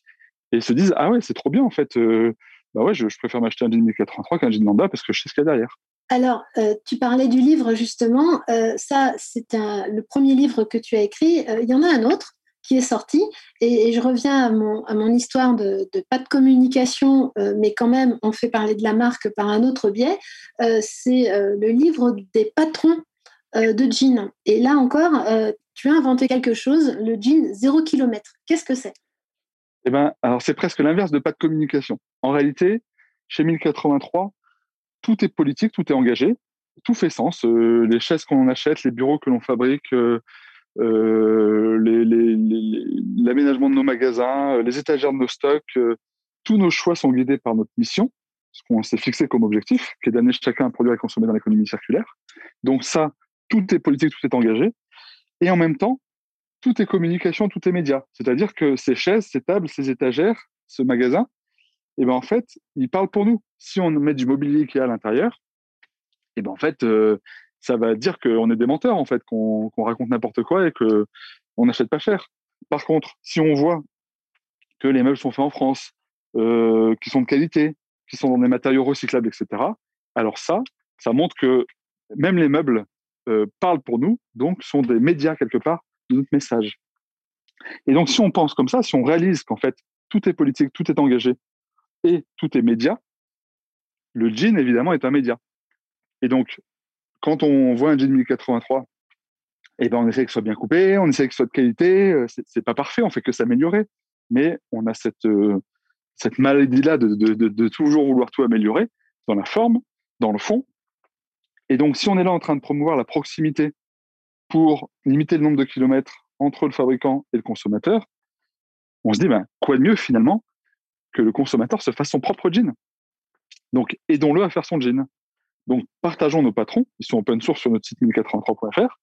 et 0.51 0.62
se 0.62 0.73
dise 0.73 0.93
Ah 0.97 1.10
ouais, 1.10 1.21
c'est 1.21 1.33
trop 1.33 1.49
bien 1.49 1.63
en 1.63 1.69
fait. 1.69 1.97
Euh, 1.97 2.33
bah 2.73 2.83
ouais, 2.83 2.93
je, 2.93 3.05
préfère 3.17 3.41
m'acheter 3.41 3.65
un 3.65 3.71
jean 3.71 3.81
1083 3.81 4.39
qu'un 4.39 4.51
jean 4.51 4.63
lambda 4.63 4.88
parce 4.89 5.03
que 5.03 5.13
je 5.13 5.21
sais 5.21 5.29
ce 5.29 5.33
qu'il 5.33 5.41
y 5.41 5.47
a 5.47 5.51
derrière. 5.51 5.75
Alors, 6.10 6.43
euh, 6.57 6.75
tu 6.86 6.97
parlais 6.97 7.27
du 7.27 7.39
livre 7.39 7.73
justement. 7.73 8.41
Euh, 8.49 8.73
ça, 8.77 9.13
c'est 9.17 9.53
le 9.53 10.01
premier 10.01 10.36
livre 10.36 10.63
que 10.63 10.77
tu 10.77 10.95
as 10.95 11.01
écrit. 11.01 11.45
Il 11.62 11.69
y 11.69 11.73
en 11.73 11.83
a 11.83 11.88
un 11.88 12.03
autre 12.03 12.33
qui 12.63 12.77
est 12.77 12.81
sorti. 12.81 13.21
Et, 13.62 13.91
je 13.93 13.99
reviens 13.99 14.45
à 14.45 14.49
mon, 14.49 14.83
à 14.86 14.93
mon 14.93 15.13
histoire 15.13 15.55
de, 15.55 15.89
pas 16.10 16.19
de 16.19 16.27
communication, 16.27 17.31
mais 17.57 17.73
quand 17.73 17.88
même, 17.88 18.17
on 18.23 18.33
fait 18.33 18.49
parler 18.49 18.75
de 18.75 18.83
la 18.83 18.93
marque 18.93 19.29
par 19.36 19.47
un 19.47 19.63
autre 19.63 19.89
biais. 19.89 20.17
c'est 20.60 21.29
le 21.29 21.69
livre 21.69 22.15
des 22.33 22.51
patrons 22.55 23.01
de 23.55 23.91
jeans. 23.91 24.31
Et 24.45 24.60
là 24.60 24.71
encore, 24.71 25.25
tu 25.77 25.89
as 25.89 25.93
inventé 25.93 26.27
quelque 26.27 26.55
chose, 26.55 26.97
le 26.99 27.15
jean 27.21 27.53
zéro 27.53 27.83
kilomètre. 27.83 28.33
Qu'est-ce 28.47 28.65
que 28.65 28.73
c'est? 28.73 28.93
Eh 29.85 29.91
ben, 29.91 30.11
alors 30.23 30.41
c'est 30.41 30.55
presque 30.55 30.79
l'inverse 30.79 31.11
de 31.11 31.19
pas 31.19 31.31
de 31.31 31.37
communication. 31.37 31.99
En 32.23 32.31
réalité, 32.31 32.81
chez 33.27 33.43
1083, 33.43 34.31
tout 35.03 35.23
est 35.23 35.27
politique, 35.27 35.71
tout 35.71 35.83
est 35.91 35.95
engagé, 35.95 36.35
tout 36.83 36.95
fait 36.95 37.11
sens. 37.11 37.45
Euh, 37.45 37.85
les 37.89 37.99
chaises 37.99 38.25
qu'on 38.25 38.47
achète, 38.47 38.83
les 38.83 38.91
bureaux 38.91 39.19
que 39.19 39.29
l'on 39.29 39.39
fabrique, 39.39 39.93
euh, 39.93 40.19
euh, 40.79 41.77
l'aménagement 43.23 43.69
de 43.69 43.75
nos 43.75 43.83
magasins, 43.83 44.63
les 44.63 44.79
étagères 44.79 45.13
de 45.13 45.17
nos 45.17 45.27
stocks, 45.27 45.77
tous 46.43 46.57
nos 46.57 46.71
choix 46.71 46.95
sont 46.95 47.11
guidés 47.11 47.37
par 47.37 47.53
notre 47.53 47.71
mission, 47.77 48.11
ce 48.51 48.63
qu'on 48.67 48.81
s'est 48.81 48.97
fixé 48.97 49.27
comme 49.27 49.43
objectif, 49.43 49.93
qui 50.03 50.09
est 50.09 50.11
d'amener 50.11 50.33
chacun 50.33 50.65
à 50.65 50.69
produire 50.71 50.95
et 50.95 50.97
consommer 50.97 51.27
dans 51.27 51.33
l'économie 51.33 51.67
circulaire. 51.67 52.17
Donc 52.63 52.83
ça, 52.83 53.11
tout 53.49 53.63
est 53.73 53.79
politique, 53.79 54.11
tout 54.19 54.25
est 54.25 54.33
engagé. 54.33 54.73
Et 55.41 55.50
en 55.50 55.56
même 55.56 55.78
temps, 55.78 56.00
tout 56.62 56.82
est 56.82 56.86
communication, 56.86 57.50
tout 57.50 57.67
est 57.67 57.71
média. 57.71 58.06
C'est-à-dire 58.13 58.54
que 58.54 58.76
ces 58.76 58.95
chaises, 58.95 59.28
ces 59.28 59.41
tables, 59.41 59.69
ces 59.69 59.89
étagères, 59.89 60.39
ce 60.67 60.82
magasin, 60.82 61.28
eh 61.97 62.06
ben 62.06 62.13
en 62.13 62.21
fait, 62.21 62.45
ils 62.76 62.89
parlent 62.89 63.10
pour 63.10 63.26
nous. 63.26 63.41
Si 63.58 63.80
on 63.80 63.89
met 63.91 64.13
du 64.13 64.26
mobilier 64.26 64.67
qui 64.67 64.78
est 64.78 64.82
à 64.82 64.88
l'intérieur, 64.88 65.41
eh 66.36 66.41
ben 66.41 66.52
en 66.52 66.56
fait, 66.56 66.84
euh, 66.84 67.17
ça 67.60 67.78
va 67.78 67.95
dire 67.95 68.19
qu'on 68.19 68.52
est 68.52 68.56
des 68.56 68.65
menteurs, 68.65 68.95
en 68.95 69.06
fait, 69.06 69.23
qu'on 69.23 69.71
raconte 69.78 70.10
n'importe 70.10 70.43
quoi 70.43 70.67
et 70.67 70.71
que 70.71 71.06
on 71.58 71.65
n'achète 71.65 71.89
pas 71.89 72.00
cher. 72.00 72.28
Par 72.69 72.86
contre, 72.86 73.15
si 73.21 73.39
on 73.39 73.54
voit 73.54 73.82
que 74.80 74.88
les 74.88 75.04
meubles 75.04 75.17
sont 75.17 75.32
faits 75.32 75.45
en 75.45 75.50
France, 75.50 75.91
euh, 76.36 76.95
qui 77.02 77.10
sont 77.10 77.21
de 77.21 77.26
qualité, 77.26 77.76
qui 78.10 78.17
sont 78.17 78.30
dans 78.30 78.38
des 78.38 78.47
matériaux 78.47 78.84
recyclables, 78.84 79.28
etc., 79.28 79.63
alors 80.15 80.38
ça, 80.38 80.62
ça 81.00 81.13
montre 81.13 81.36
que 81.36 81.65
même 82.15 82.38
les 82.38 82.50
meubles 82.50 82.86
parlent 83.59 83.81
pour 83.81 83.99
nous, 83.99 84.19
donc 84.35 84.63
sont 84.63 84.81
des 84.81 84.99
médias 84.99 85.35
quelque 85.35 85.57
part 85.57 85.83
de 86.09 86.17
notre 86.17 86.29
message. 86.31 86.79
Et 87.85 87.93
donc, 87.93 88.09
si 88.09 88.21
on 88.21 88.31
pense 88.31 88.53
comme 88.53 88.67
ça, 88.67 88.81
si 88.81 88.95
on 88.95 89.03
réalise 89.03 89.43
qu'en 89.43 89.57
fait, 89.57 89.75
tout 90.09 90.27
est 90.29 90.33
politique, 90.33 90.71
tout 90.73 90.89
est 90.89 90.99
engagé 90.99 91.35
et 92.03 92.23
tout 92.37 92.57
est 92.57 92.61
média, 92.61 92.99
le 94.13 94.29
jean, 94.29 94.57
évidemment, 94.57 94.93
est 94.93 95.05
un 95.05 95.11
média. 95.11 95.37
Et 96.21 96.27
donc, 96.27 96.59
quand 97.21 97.43
on 97.43 97.75
voit 97.75 97.91
un 97.91 97.97
jean 97.97 98.11
1083, 98.11 98.85
eh 99.79 99.89
ben, 99.89 99.97
on 99.97 100.07
essaie 100.07 100.21
qu'il 100.21 100.31
soit 100.31 100.41
bien 100.41 100.55
coupé, 100.55 100.97
on 100.97 101.07
essaie 101.07 101.27
qu'il 101.27 101.35
soit 101.35 101.45
de 101.45 101.51
qualité. 101.51 102.11
Euh, 102.11 102.25
c'est 102.45 102.63
pas 102.63 102.73
parfait, 102.73 103.03
on 103.03 103.09
fait 103.09 103.21
que 103.21 103.31
s'améliorer. 103.31 103.85
Mais 104.29 104.57
on 104.71 104.87
a 104.87 104.93
cette, 104.93 105.25
euh, 105.25 105.59
maladie-là 106.37 106.97
de, 106.97 107.67
toujours 107.67 108.07
vouloir 108.07 108.31
tout 108.31 108.43
améliorer 108.43 108.87
dans 109.27 109.35
la 109.35 109.45
forme, 109.45 109.79
dans 110.19 110.31
le 110.31 110.39
fond. 110.39 110.65
Et 111.69 111.77
donc, 111.77 111.97
si 111.97 112.10
on 112.10 112.17
est 112.17 112.23
là 112.23 112.32
en 112.32 112.39
train 112.39 112.56
de 112.56 112.62
promouvoir 112.62 112.95
la 112.95 113.03
proximité 113.03 113.73
pour 114.47 114.89
limiter 115.06 115.38
le 115.38 115.43
nombre 115.43 115.58
de 115.58 115.65
kilomètres 115.65 116.27
entre 116.39 116.65
le 116.65 116.71
fabricant 116.71 117.25
et 117.34 117.38
le 117.38 117.43
consommateur, 117.43 118.06
on 119.03 119.13
se 119.13 119.19
dit, 119.19 119.27
ben, 119.27 119.45
quoi 119.60 119.77
de 119.77 119.82
mieux 119.82 119.95
finalement 119.95 120.43
que 121.13 121.21
le 121.21 121.32
consommateur 121.32 121.82
se 121.82 121.91
fasse 121.91 122.10
son 122.10 122.19
propre 122.19 122.49
jean 122.51 122.73
Donc, 123.73 123.97
aidons-le 124.08 124.43
à 124.43 124.49
faire 124.49 124.65
son 124.65 124.80
jean. 124.80 125.08
Donc, 125.67 125.86
partageons 126.01 126.41
nos 126.41 126.53
patrons, 126.53 126.86
ils 126.99 127.06
sont 127.06 127.17
open 127.17 127.41
source 127.41 127.60
sur 127.60 127.71
notre 127.71 127.88
site 127.88 128.01
1083.fr, 128.01 128.99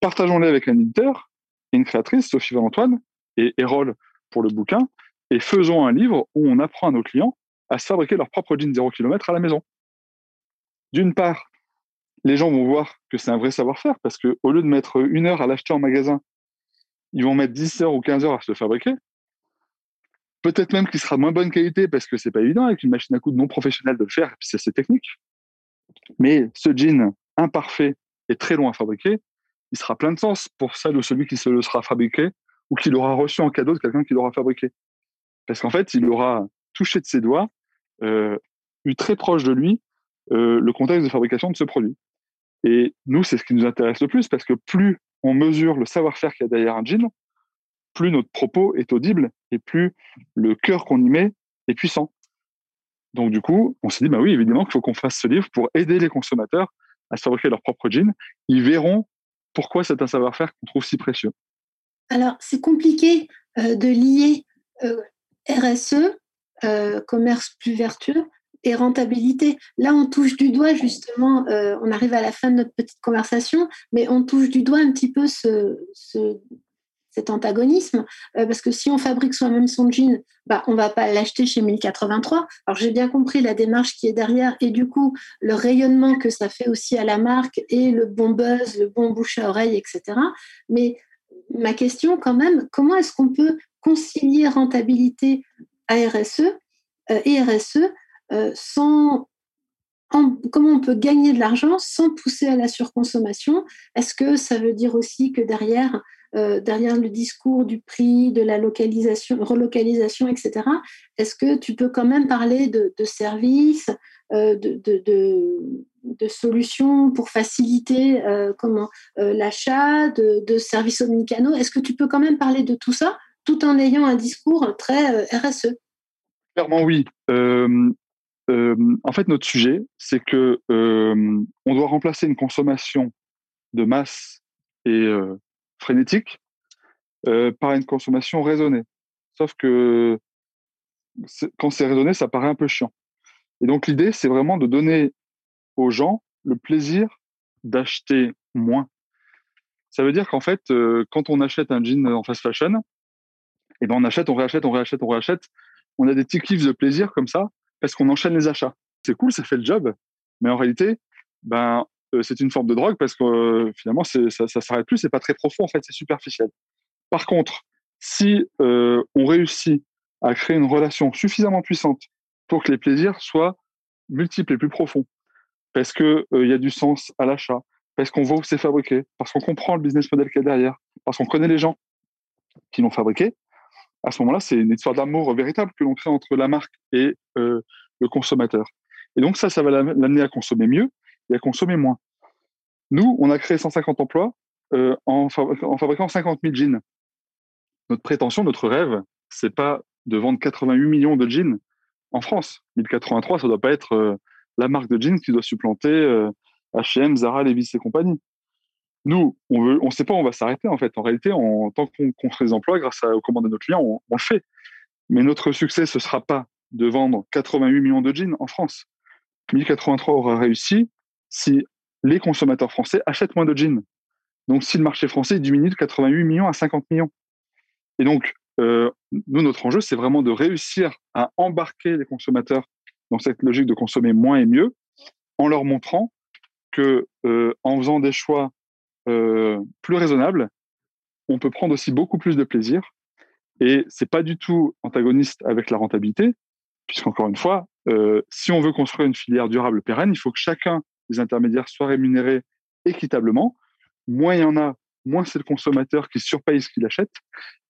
partageons-les 0.00 0.48
avec 0.48 0.68
un 0.68 0.78
éditeur 0.78 1.30
et 1.72 1.76
une 1.76 1.84
créatrice, 1.84 2.28
Sophie 2.28 2.54
Valentoine 2.54 3.00
et 3.36 3.52
Erol 3.58 3.94
pour 4.30 4.42
le 4.42 4.48
bouquin, 4.48 4.88
et 5.30 5.40
faisons 5.40 5.86
un 5.86 5.92
livre 5.92 6.28
où 6.34 6.48
on 6.48 6.58
apprend 6.58 6.88
à 6.88 6.90
nos 6.92 7.02
clients 7.02 7.36
à 7.68 7.78
se 7.78 7.86
fabriquer 7.86 8.16
leur 8.16 8.30
propre 8.30 8.56
jean 8.56 8.72
0 8.72 8.90
km 8.90 9.28
à 9.28 9.32
la 9.32 9.40
maison. 9.40 9.62
D'une 10.92 11.14
part, 11.14 11.50
les 12.26 12.36
gens 12.36 12.50
vont 12.50 12.66
voir 12.66 12.96
que 13.08 13.18
c'est 13.18 13.30
un 13.30 13.36
vrai 13.38 13.52
savoir-faire 13.52 13.94
parce 14.00 14.18
qu'au 14.18 14.50
lieu 14.50 14.60
de 14.60 14.66
mettre 14.66 14.96
une 14.96 15.26
heure 15.26 15.42
à 15.42 15.46
l'acheter 15.46 15.72
en 15.72 15.78
magasin, 15.78 16.20
ils 17.12 17.22
vont 17.22 17.36
mettre 17.36 17.52
10 17.52 17.82
heures 17.82 17.94
ou 17.94 18.00
15 18.00 18.24
heures 18.24 18.34
à 18.34 18.40
se 18.40 18.50
le 18.50 18.56
fabriquer. 18.56 18.94
Peut-être 20.42 20.72
même 20.72 20.88
qu'il 20.88 20.98
sera 20.98 21.14
de 21.14 21.20
moins 21.20 21.30
bonne 21.30 21.52
qualité 21.52 21.86
parce 21.86 22.08
que 22.08 22.16
c'est 22.16 22.32
pas 22.32 22.40
évident 22.40 22.66
avec 22.66 22.82
une 22.82 22.90
machine 22.90 23.14
à 23.14 23.20
coudre 23.20 23.38
non 23.38 23.46
professionnelle 23.46 23.96
de 23.96 24.02
le 24.02 24.10
faire, 24.10 24.26
et 24.26 24.36
puis 24.40 24.48
c'est 24.48 24.56
assez 24.56 24.72
technique. 24.72 25.06
Mais 26.18 26.50
ce 26.54 26.70
jean 26.76 27.14
imparfait 27.36 27.94
et 28.28 28.34
très 28.34 28.56
long 28.56 28.68
à 28.68 28.72
fabriquer, 28.72 29.20
il 29.70 29.78
sera 29.78 29.96
plein 29.96 30.12
de 30.12 30.18
sens 30.18 30.48
pour 30.58 30.74
celle 30.74 30.96
ou 30.96 31.02
celui 31.02 31.28
qui 31.28 31.36
se 31.36 31.48
le 31.48 31.62
sera 31.62 31.80
fabriqué 31.82 32.30
ou 32.70 32.74
qui 32.74 32.90
l'aura 32.90 33.14
reçu 33.14 33.40
en 33.40 33.50
cadeau 33.50 33.72
de 33.72 33.78
quelqu'un 33.78 34.02
qui 34.02 34.14
l'aura 34.14 34.32
fabriqué. 34.32 34.72
Parce 35.46 35.60
qu'en 35.60 35.70
fait, 35.70 35.94
il 35.94 36.04
aura 36.06 36.44
touché 36.74 36.98
de 36.98 37.06
ses 37.06 37.20
doigts, 37.20 37.48
euh, 38.02 38.36
eu 38.84 38.96
très 38.96 39.14
proche 39.14 39.44
de 39.44 39.52
lui 39.52 39.80
euh, 40.32 40.58
le 40.60 40.72
contexte 40.72 41.04
de 41.04 41.10
fabrication 41.10 41.52
de 41.52 41.56
ce 41.56 41.62
produit. 41.62 41.96
Et 42.66 42.96
nous, 43.06 43.22
c'est 43.22 43.38
ce 43.38 43.44
qui 43.44 43.54
nous 43.54 43.64
intéresse 43.64 44.00
le 44.00 44.08
plus 44.08 44.26
parce 44.26 44.44
que 44.44 44.54
plus 44.54 44.98
on 45.22 45.34
mesure 45.34 45.76
le 45.76 45.86
savoir-faire 45.86 46.34
qu'il 46.34 46.44
y 46.44 46.46
a 46.46 46.48
derrière 46.48 46.74
un 46.74 46.84
jean, 46.84 47.12
plus 47.94 48.10
notre 48.10 48.28
propos 48.30 48.74
est 48.74 48.92
audible 48.92 49.30
et 49.52 49.60
plus 49.60 49.94
le 50.34 50.56
cœur 50.56 50.84
qu'on 50.84 50.98
y 50.98 51.08
met 51.08 51.32
est 51.68 51.74
puissant. 51.74 52.12
Donc 53.14 53.30
du 53.30 53.40
coup, 53.40 53.76
on 53.84 53.88
s'est 53.88 54.04
dit, 54.04 54.10
bah 54.10 54.18
oui, 54.18 54.32
évidemment 54.32 54.64
qu'il 54.64 54.72
faut 54.72 54.80
qu'on 54.80 54.94
fasse 54.94 55.16
ce 55.16 55.28
livre 55.28 55.48
pour 55.52 55.70
aider 55.74 56.00
les 56.00 56.08
consommateurs 56.08 56.74
à 57.10 57.16
fabriquer 57.16 57.48
leur 57.50 57.62
propre 57.62 57.88
jean. 57.88 58.12
Ils 58.48 58.64
verront 58.64 59.06
pourquoi 59.54 59.84
c'est 59.84 60.02
un 60.02 60.08
savoir-faire 60.08 60.52
qu'on 60.54 60.66
trouve 60.66 60.84
si 60.84 60.96
précieux. 60.96 61.30
Alors, 62.08 62.36
c'est 62.40 62.60
compliqué 62.60 63.28
euh, 63.58 63.76
de 63.76 63.86
lier 63.86 64.44
euh, 64.82 65.00
RSE, 65.48 66.18
euh, 66.64 67.00
commerce 67.02 67.56
plus 67.60 67.74
vertueux, 67.74 68.24
et 68.64 68.74
rentabilité. 68.74 69.58
Là, 69.78 69.94
on 69.94 70.06
touche 70.06 70.36
du 70.36 70.50
doigt 70.50 70.74
justement, 70.74 71.46
euh, 71.48 71.76
on 71.82 71.90
arrive 71.90 72.14
à 72.14 72.22
la 72.22 72.32
fin 72.32 72.50
de 72.50 72.56
notre 72.56 72.72
petite 72.76 73.00
conversation, 73.00 73.68
mais 73.92 74.08
on 74.08 74.22
touche 74.22 74.50
du 74.50 74.62
doigt 74.62 74.78
un 74.78 74.92
petit 74.92 75.12
peu 75.12 75.26
ce, 75.26 75.78
cet 77.16 77.30
antagonisme, 77.30 78.04
euh, 78.36 78.44
parce 78.46 78.60
que 78.60 78.70
si 78.70 78.90
on 78.90 78.98
fabrique 78.98 79.32
soi-même 79.32 79.66
son 79.66 79.90
jean, 79.90 80.22
bah, 80.46 80.62
on 80.66 80.74
va 80.74 80.90
pas 80.90 81.12
l'acheter 81.12 81.46
chez 81.46 81.62
1083. 81.62 82.46
Alors 82.66 82.76
j'ai 82.76 82.90
bien 82.90 83.08
compris 83.08 83.40
la 83.40 83.54
démarche 83.54 83.96
qui 83.96 84.06
est 84.06 84.12
derrière 84.12 84.56
et 84.60 84.70
du 84.70 84.86
coup 84.86 85.16
le 85.40 85.54
rayonnement 85.54 86.18
que 86.18 86.28
ça 86.28 86.48
fait 86.48 86.68
aussi 86.68 86.98
à 86.98 87.04
la 87.04 87.16
marque 87.16 87.60
et 87.70 87.90
le 87.90 88.04
bon 88.04 88.30
buzz, 88.30 88.78
le 88.78 88.88
bon 88.88 89.10
bouche 89.10 89.38
à 89.38 89.48
oreille, 89.48 89.76
etc. 89.76 90.18
Mais 90.68 90.98
ma 91.54 91.72
question 91.72 92.18
quand 92.18 92.34
même, 92.34 92.68
comment 92.70 92.96
est-ce 92.96 93.12
qu'on 93.12 93.32
peut 93.32 93.56
concilier 93.80 94.48
rentabilité 94.48 95.42
ARSE 95.88 96.42
euh, 97.10 97.20
et 97.24 97.40
RSE 97.40 97.78
euh, 98.32 98.50
sans 98.54 99.28
comment 100.52 100.70
on 100.70 100.80
peut 100.80 100.94
gagner 100.94 101.32
de 101.32 101.38
l'argent 101.38 101.78
sans 101.78 102.14
pousser 102.14 102.46
à 102.46 102.56
la 102.56 102.68
surconsommation? 102.68 103.64
Est-ce 103.94 104.14
que 104.14 104.36
ça 104.36 104.58
veut 104.58 104.72
dire 104.72 104.94
aussi 104.94 105.32
que 105.32 105.40
derrière, 105.40 106.00
euh, 106.34 106.60
derrière 106.60 106.96
le 106.96 107.08
discours 107.08 107.64
du 107.64 107.80
prix, 107.80 108.32
de 108.32 108.42
la 108.42 108.58
localisation, 108.58 109.38
relocalisation, 109.40 110.28
etc., 110.28 110.62
est-ce 111.18 111.34
que 111.34 111.56
tu 111.56 111.74
peux 111.74 111.88
quand 111.88 112.04
même 112.04 112.28
parler 112.28 112.68
de, 112.68 112.92
services, 113.04 113.90
euh, 114.32 114.54
de, 114.54 114.80
de, 114.84 116.28
solutions 116.28 117.10
pour 117.10 117.28
faciliter 117.28 118.22
comment 118.58 118.88
l'achat, 119.16 120.08
de, 120.08 120.58
services 120.58 121.00
omnicanaux 121.00 121.54
Est-ce 121.54 121.70
que 121.70 121.80
tu 121.80 121.94
peux 121.94 122.08
quand 122.08 122.20
même 122.20 122.38
parler 122.38 122.62
de 122.62 122.74
tout 122.74 122.92
ça 122.92 123.18
tout 123.44 123.64
en 123.64 123.78
ayant 123.78 124.04
un 124.04 124.16
discours 124.16 124.76
très 124.76 125.26
RSE 125.26 125.74
Clairement 126.54 126.82
oui. 126.82 127.04
En 128.48 129.12
fait, 129.12 129.28
notre 129.28 129.46
sujet, 129.46 129.80
c'est 129.98 130.22
que 130.24 130.60
euh, 130.70 131.44
on 131.64 131.74
doit 131.74 131.88
remplacer 131.88 132.26
une 132.26 132.36
consommation 132.36 133.12
de 133.72 133.84
masse 133.84 134.40
et 134.84 134.90
euh, 134.90 135.36
frénétique 135.80 136.38
par 137.58 137.72
une 137.72 137.84
consommation 137.84 138.40
raisonnée. 138.40 138.82
Sauf 139.36 139.52
que 139.58 140.16
quand 141.58 141.70
c'est 141.70 141.88
raisonné, 141.88 142.14
ça 142.14 142.28
paraît 142.28 142.46
un 142.46 142.54
peu 142.54 142.68
chiant. 142.68 142.92
Et 143.60 143.66
donc 143.66 143.88
l'idée, 143.88 144.12
c'est 144.12 144.28
vraiment 144.28 144.58
de 144.58 144.66
donner 144.66 145.12
aux 145.74 145.90
gens 145.90 146.22
le 146.44 146.54
plaisir 146.54 147.08
d'acheter 147.64 148.30
moins. 148.54 148.88
Ça 149.90 150.04
veut 150.04 150.12
dire 150.12 150.28
qu'en 150.28 150.38
fait, 150.38 150.60
quand 151.10 151.28
on 151.28 151.40
achète 151.40 151.72
un 151.72 151.82
jean 151.82 152.06
en 152.06 152.22
fast 152.22 152.42
fashion, 152.42 152.80
et 153.80 153.88
ben 153.88 153.96
on 153.96 154.04
achète, 154.04 154.28
on 154.30 154.34
réachète, 154.34 154.64
on 154.64 154.70
réachète, 154.70 155.02
on 155.02 155.08
réachète. 155.08 155.42
On 155.98 156.08
a 156.08 156.14
des 156.14 156.24
petits 156.24 156.40
kiffs 156.40 156.64
de 156.64 156.72
plaisir 156.72 157.12
comme 157.12 157.26
ça 157.26 157.50
parce 157.80 157.94
qu'on 157.94 158.08
enchaîne 158.08 158.34
les 158.34 158.48
achats. 158.48 158.74
C'est 159.04 159.14
cool, 159.14 159.32
ça 159.32 159.44
fait 159.44 159.56
le 159.56 159.64
job, 159.64 159.94
mais 160.40 160.50
en 160.50 160.56
réalité, 160.56 160.98
ben 161.42 161.84
c'est 162.22 162.40
une 162.40 162.50
forme 162.50 162.66
de 162.66 162.74
drogue 162.74 162.96
parce 162.98 163.14
que 163.14 163.70
finalement 163.76 164.04
ça, 164.04 164.18
ça 164.30 164.60
s'arrête 164.60 164.86
plus, 164.86 164.96
c'est 164.96 165.10
pas 165.10 165.20
très 165.20 165.34
profond 165.34 165.64
en 165.64 165.68
fait, 165.68 165.80
c'est 165.82 165.92
superficiel. 165.92 166.48
Par 167.10 167.26
contre, 167.26 167.62
si 167.98 168.48
on 168.58 169.26
réussit 169.26 169.84
à 170.22 170.34
créer 170.34 170.56
une 170.56 170.66
relation 170.66 171.12
suffisamment 171.12 171.62
puissante 171.62 172.00
pour 172.48 172.62
que 172.62 172.72
les 172.72 172.78
plaisirs 172.78 173.20
soient 173.20 173.56
multiples 174.08 174.54
et 174.54 174.58
plus 174.58 174.68
profonds, 174.68 175.04
parce 175.72 175.92
qu'il 175.92 176.24
il 176.32 176.48
y 176.48 176.52
a 176.52 176.58
du 176.58 176.70
sens 176.70 177.12
à 177.18 177.26
l'achat, 177.26 177.60
parce 177.96 178.10
qu'on 178.10 178.22
voit 178.22 178.38
où 178.38 178.42
c'est 178.42 178.58
fabriqué, 178.58 179.04
parce 179.18 179.32
qu'on 179.32 179.40
comprend 179.40 179.76
le 179.76 179.82
business 179.82 180.10
model 180.10 180.30
qu'il 180.30 180.42
y 180.42 180.44
a 180.44 180.48
derrière, 180.48 180.76
parce 181.04 181.18
qu'on 181.18 181.26
connaît 181.26 181.48
les 181.48 181.58
gens 181.58 181.76
qui 182.72 182.82
l'ont 182.82 182.90
fabriqué, 182.90 183.34
à 184.06 184.12
ce 184.12 184.22
moment-là, 184.22 184.40
c'est 184.40 184.54
une 184.54 184.72
histoire 184.72 184.94
d'amour 184.94 185.34
véritable 185.34 185.72
que 185.76 185.82
l'on 185.82 185.94
crée 185.94 186.10
entre 186.10 186.36
la 186.36 186.46
marque 186.46 186.72
et 186.92 187.16
euh, 187.36 187.60
le 188.00 188.08
consommateur. 188.08 188.64
Et 189.16 189.20
donc 189.20 189.36
ça, 189.36 189.50
ça 189.50 189.62
va 189.62 189.70
l'amener 189.70 190.22
à 190.22 190.28
consommer 190.28 190.68
mieux 190.68 190.88
et 191.28 191.34
à 191.34 191.38
consommer 191.40 191.76
moins. 191.76 191.98
Nous, 192.92 193.16
on 193.18 193.30
a 193.30 193.38
créé 193.38 193.58
150 193.58 194.00
emplois 194.00 194.32
euh, 194.74 194.94
en, 195.06 195.28
fabriquant 195.28 196.06
50 196.06 196.38
000 196.40 196.54
jeans. 196.54 196.80
Notre 197.90 198.02
prétention, 198.02 198.44
notre 198.44 198.68
rêve, 198.68 199.02
c'est 199.28 199.54
pas 199.54 199.80
de 200.06 200.16
vendre 200.16 200.38
88 200.38 200.88
millions 200.88 201.16
de 201.16 201.28
jeans 201.28 201.58
en 202.12 202.20
France. 202.20 202.60
1083, 202.76 203.40
ça 203.40 203.48
doit 203.48 203.60
pas 203.60 203.72
être 203.72 203.92
euh, 203.94 204.16
la 204.56 204.68
marque 204.68 204.88
de 204.88 205.02
jeans 205.02 205.18
qui 205.18 205.32
doit 205.32 205.42
supplanter 205.42 205.90
H&M, 206.74 207.16
Zara, 207.16 207.42
Levi's 207.42 207.74
et 207.74 207.78
compagnie. 207.78 208.20
Nous, 209.06 209.36
on 209.50 209.78
on 209.80 209.90
sait 209.92 210.04
pas 210.04 210.14
où 210.14 210.16
on 210.16 210.24
va 210.24 210.32
s'arrêter 210.32 210.66
en 210.66 210.76
fait. 210.76 210.98
En 210.98 211.02
réalité, 211.02 211.30
en 211.30 211.70
tant 211.70 211.86
qu'on 211.86 212.28
crée 212.28 212.44
des 212.44 212.52
emplois 212.52 212.80
grâce 212.80 213.04
aux 213.04 213.20
commandes 213.20 213.44
de 213.44 213.50
nos 213.50 213.58
clients, 213.58 213.80
on, 213.80 214.00
le 214.10 214.18
fait. 214.18 214.44
Mais 215.08 215.22
notre 215.22 215.52
succès, 215.52 215.86
ce 215.86 216.00
sera 216.00 216.20
pas 216.20 216.46
de 216.72 216.88
vendre 216.88 217.24
88 217.30 217.80
millions 217.80 218.02
de 218.02 218.12
jeans 218.12 218.34
en 218.40 218.48
France. 218.48 218.86
1083 219.52 220.12
aura 220.12 220.36
réussi 220.36 220.90
si 221.28 221.64
les 222.02 222.18
consommateurs 222.18 222.72
français 222.72 223.00
achètent 223.06 223.36
moins 223.36 223.44
de 223.44 223.56
jeans. 223.56 223.80
Donc, 224.48 224.64
si 224.64 224.76
le 224.76 224.82
marché 224.82 225.06
français 225.06 225.38
diminue 225.38 225.70
de 225.70 225.76
88 225.76 226.24
millions 226.24 226.48
à 226.48 226.52
50 226.52 226.84
millions. 226.90 227.10
Et 228.00 228.04
donc, 228.04 228.34
euh, 228.58 228.90
nous, 229.28 229.42
notre 229.42 229.64
enjeu, 229.66 229.80
c'est 229.80 229.94
vraiment 229.94 230.22
de 230.22 230.32
réussir 230.32 230.92
à 231.14 231.30
embarquer 231.36 231.96
les 231.96 232.06
consommateurs 232.06 232.68
dans 233.12 233.20
cette 233.20 233.40
logique 233.44 233.66
de 233.66 233.74
consommer 233.74 234.12
moins 234.12 234.38
et 234.38 234.46
mieux, 234.46 234.74
en 235.38 235.46
leur 235.46 235.64
montrant 235.64 236.12
que 236.72 237.06
euh, 237.24 237.54
en 237.62 237.76
faisant 237.76 238.00
des 238.00 238.10
choix 238.10 238.50
euh, 239.08 239.58
plus 239.82 239.96
raisonnable, 239.96 240.48
on 241.28 241.38
peut 241.38 241.50
prendre 241.50 241.74
aussi 241.74 241.92
beaucoup 241.92 242.18
plus 242.18 242.36
de 242.36 242.44
plaisir. 242.44 242.82
Et 243.60 243.84
c'est 243.88 244.10
pas 244.10 244.22
du 244.22 244.36
tout 244.36 244.74
antagoniste 244.82 245.44
avec 245.44 245.70
la 245.70 245.78
rentabilité, 245.78 246.34
puisqu'encore 246.86 247.28
une 247.28 247.36
fois, 247.36 247.66
euh, 247.88 248.22
si 248.30 248.52
on 248.52 248.60
veut 248.60 248.72
construire 248.72 249.06
une 249.06 249.14
filière 249.14 249.48
durable 249.48 249.82
pérenne, 249.82 250.12
il 250.12 250.18
faut 250.18 250.30
que 250.30 250.38
chacun 250.38 250.82
des 251.08 251.20
intermédiaires 251.20 251.68
soit 251.68 251.86
rémunéré 251.86 252.42
équitablement. 252.84 253.56
Moins 254.08 254.34
il 254.34 254.40
y 254.40 254.44
en 254.44 254.56
a, 254.56 254.74
moins 255.04 255.24
c'est 255.24 255.38
le 255.38 255.44
consommateur 255.44 256.08
qui 256.08 256.20
surpaye 256.20 256.60
ce 256.60 256.68
qu'il 256.68 256.84
achète. 256.84 257.10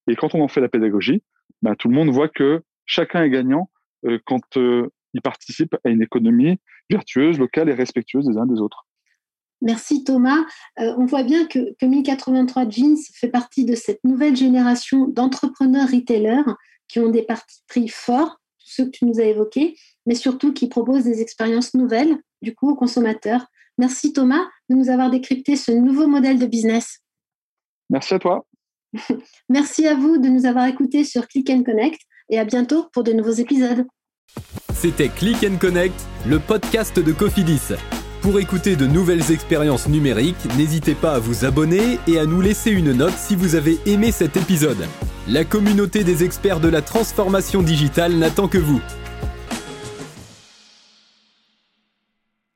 Et 0.09 0.17
quand 0.17 0.35
on 0.35 0.43
en 0.43 0.49
fait 0.49 0.61
la 0.61 0.69
pédagogie, 0.69 1.23
bah, 1.63 1.75
tout 1.77 1.89
le 1.89 1.95
monde 1.95 2.11
voit 2.11 2.29
que 2.29 2.63
chacun 2.85 3.23
est 3.23 3.31
gagnant 3.31 3.71
euh, 4.07 4.19
quand 4.25 4.57
il 4.57 5.23
participe 5.23 5.75
à 5.85 5.89
une 5.89 6.03
économie 6.03 6.59
vertueuse, 6.91 7.39
locale 7.39 7.69
et 7.69 7.75
respectueuse 7.75 8.27
des 8.27 8.37
uns 8.37 8.47
des 8.47 8.61
autres. 8.61 8.87
Merci 9.63 10.05
Thomas. 10.05 10.45
Euh, 10.79 10.95
on 10.99 11.07
voit 11.07 11.23
bien 11.23 11.47
que, 11.47 11.75
1083 11.83 12.69
Jeans 12.69 12.97
fait 13.15 13.29
partie 13.29 13.65
de 13.65 13.75
cette 13.75 14.03
nouvelle 14.05 14.37
génération 14.37 15.09
d'entrepreneurs 15.09 15.89
retailers 15.89 16.45
qui 16.89 17.01
ont 17.01 17.09
des 17.09 17.23
partis 17.23 17.63
pris 17.69 17.89
forts, 17.89 18.41
tous 18.59 18.71
ceux 18.71 18.85
que 18.87 18.91
tu 18.91 19.05
nous 19.07 19.19
as 19.21 19.25
évoqués, 19.25 19.77
mais 20.07 20.15
surtout 20.15 20.53
qui 20.53 20.69
proposent 20.69 21.05
des 21.05 21.21
expériences 21.21 21.75
nouvelles, 21.75 22.17
du 22.43 22.55
coup, 22.55 22.71
aux 22.71 22.77
consommateurs. 22.77 23.47
Merci 23.79 24.13
Thomas 24.13 24.45
de 24.71 24.77
nous 24.77 24.89
avoir 24.89 25.11
décrypté 25.11 25.57
ce 25.57 25.73
nouveau 25.73 26.07
modèle 26.07 26.39
de 26.39 26.47
business. 26.47 27.01
Merci 27.91 28.15
à 28.15 28.19
toi. 28.19 28.47
Merci 29.49 29.87
à 29.87 29.95
vous 29.95 30.19
de 30.19 30.29
nous 30.29 30.47
avoir 30.47 30.67
écoutés 30.67 31.05
sur 31.05 31.27
Click 31.29 31.51
and 31.51 31.63
Connect 31.63 32.01
et 32.31 32.39
à 32.39 32.45
bientôt 32.45 32.89
pour 32.93 33.05
de 33.05 33.13
nouveaux 33.13 33.33
épisodes. 33.33 33.87
C'était 34.75 35.09
Click 35.09 35.45
and 35.45 35.59
Connect, 35.59 35.95
le 36.27 36.39
podcast 36.39 36.99
de 36.99 37.13
Cofidis. 37.13 37.73
Pour 38.27 38.41
écouter 38.41 38.75
de 38.75 38.89
nouvelles 38.89 39.31
expériences 39.31 39.89
numériques, 39.89 40.49
n'hésitez 40.59 40.97
pas 40.97 41.13
à 41.13 41.21
vous 41.21 41.45
abonner 41.45 42.01
et 42.09 42.19
à 42.19 42.27
nous 42.27 42.41
laisser 42.41 42.73
une 42.73 42.91
note 42.91 43.15
si 43.17 43.37
vous 43.37 43.55
avez 43.55 43.79
aimé 43.87 44.11
cet 44.11 44.37
épisode. 44.37 44.85
La 45.29 45.45
communauté 45.45 46.03
des 46.03 46.25
experts 46.25 46.59
de 46.59 46.67
la 46.67 46.83
transformation 46.83 47.63
digitale 47.63 48.15
n'attend 48.15 48.49
que 48.49 48.59
vous. 48.59 48.81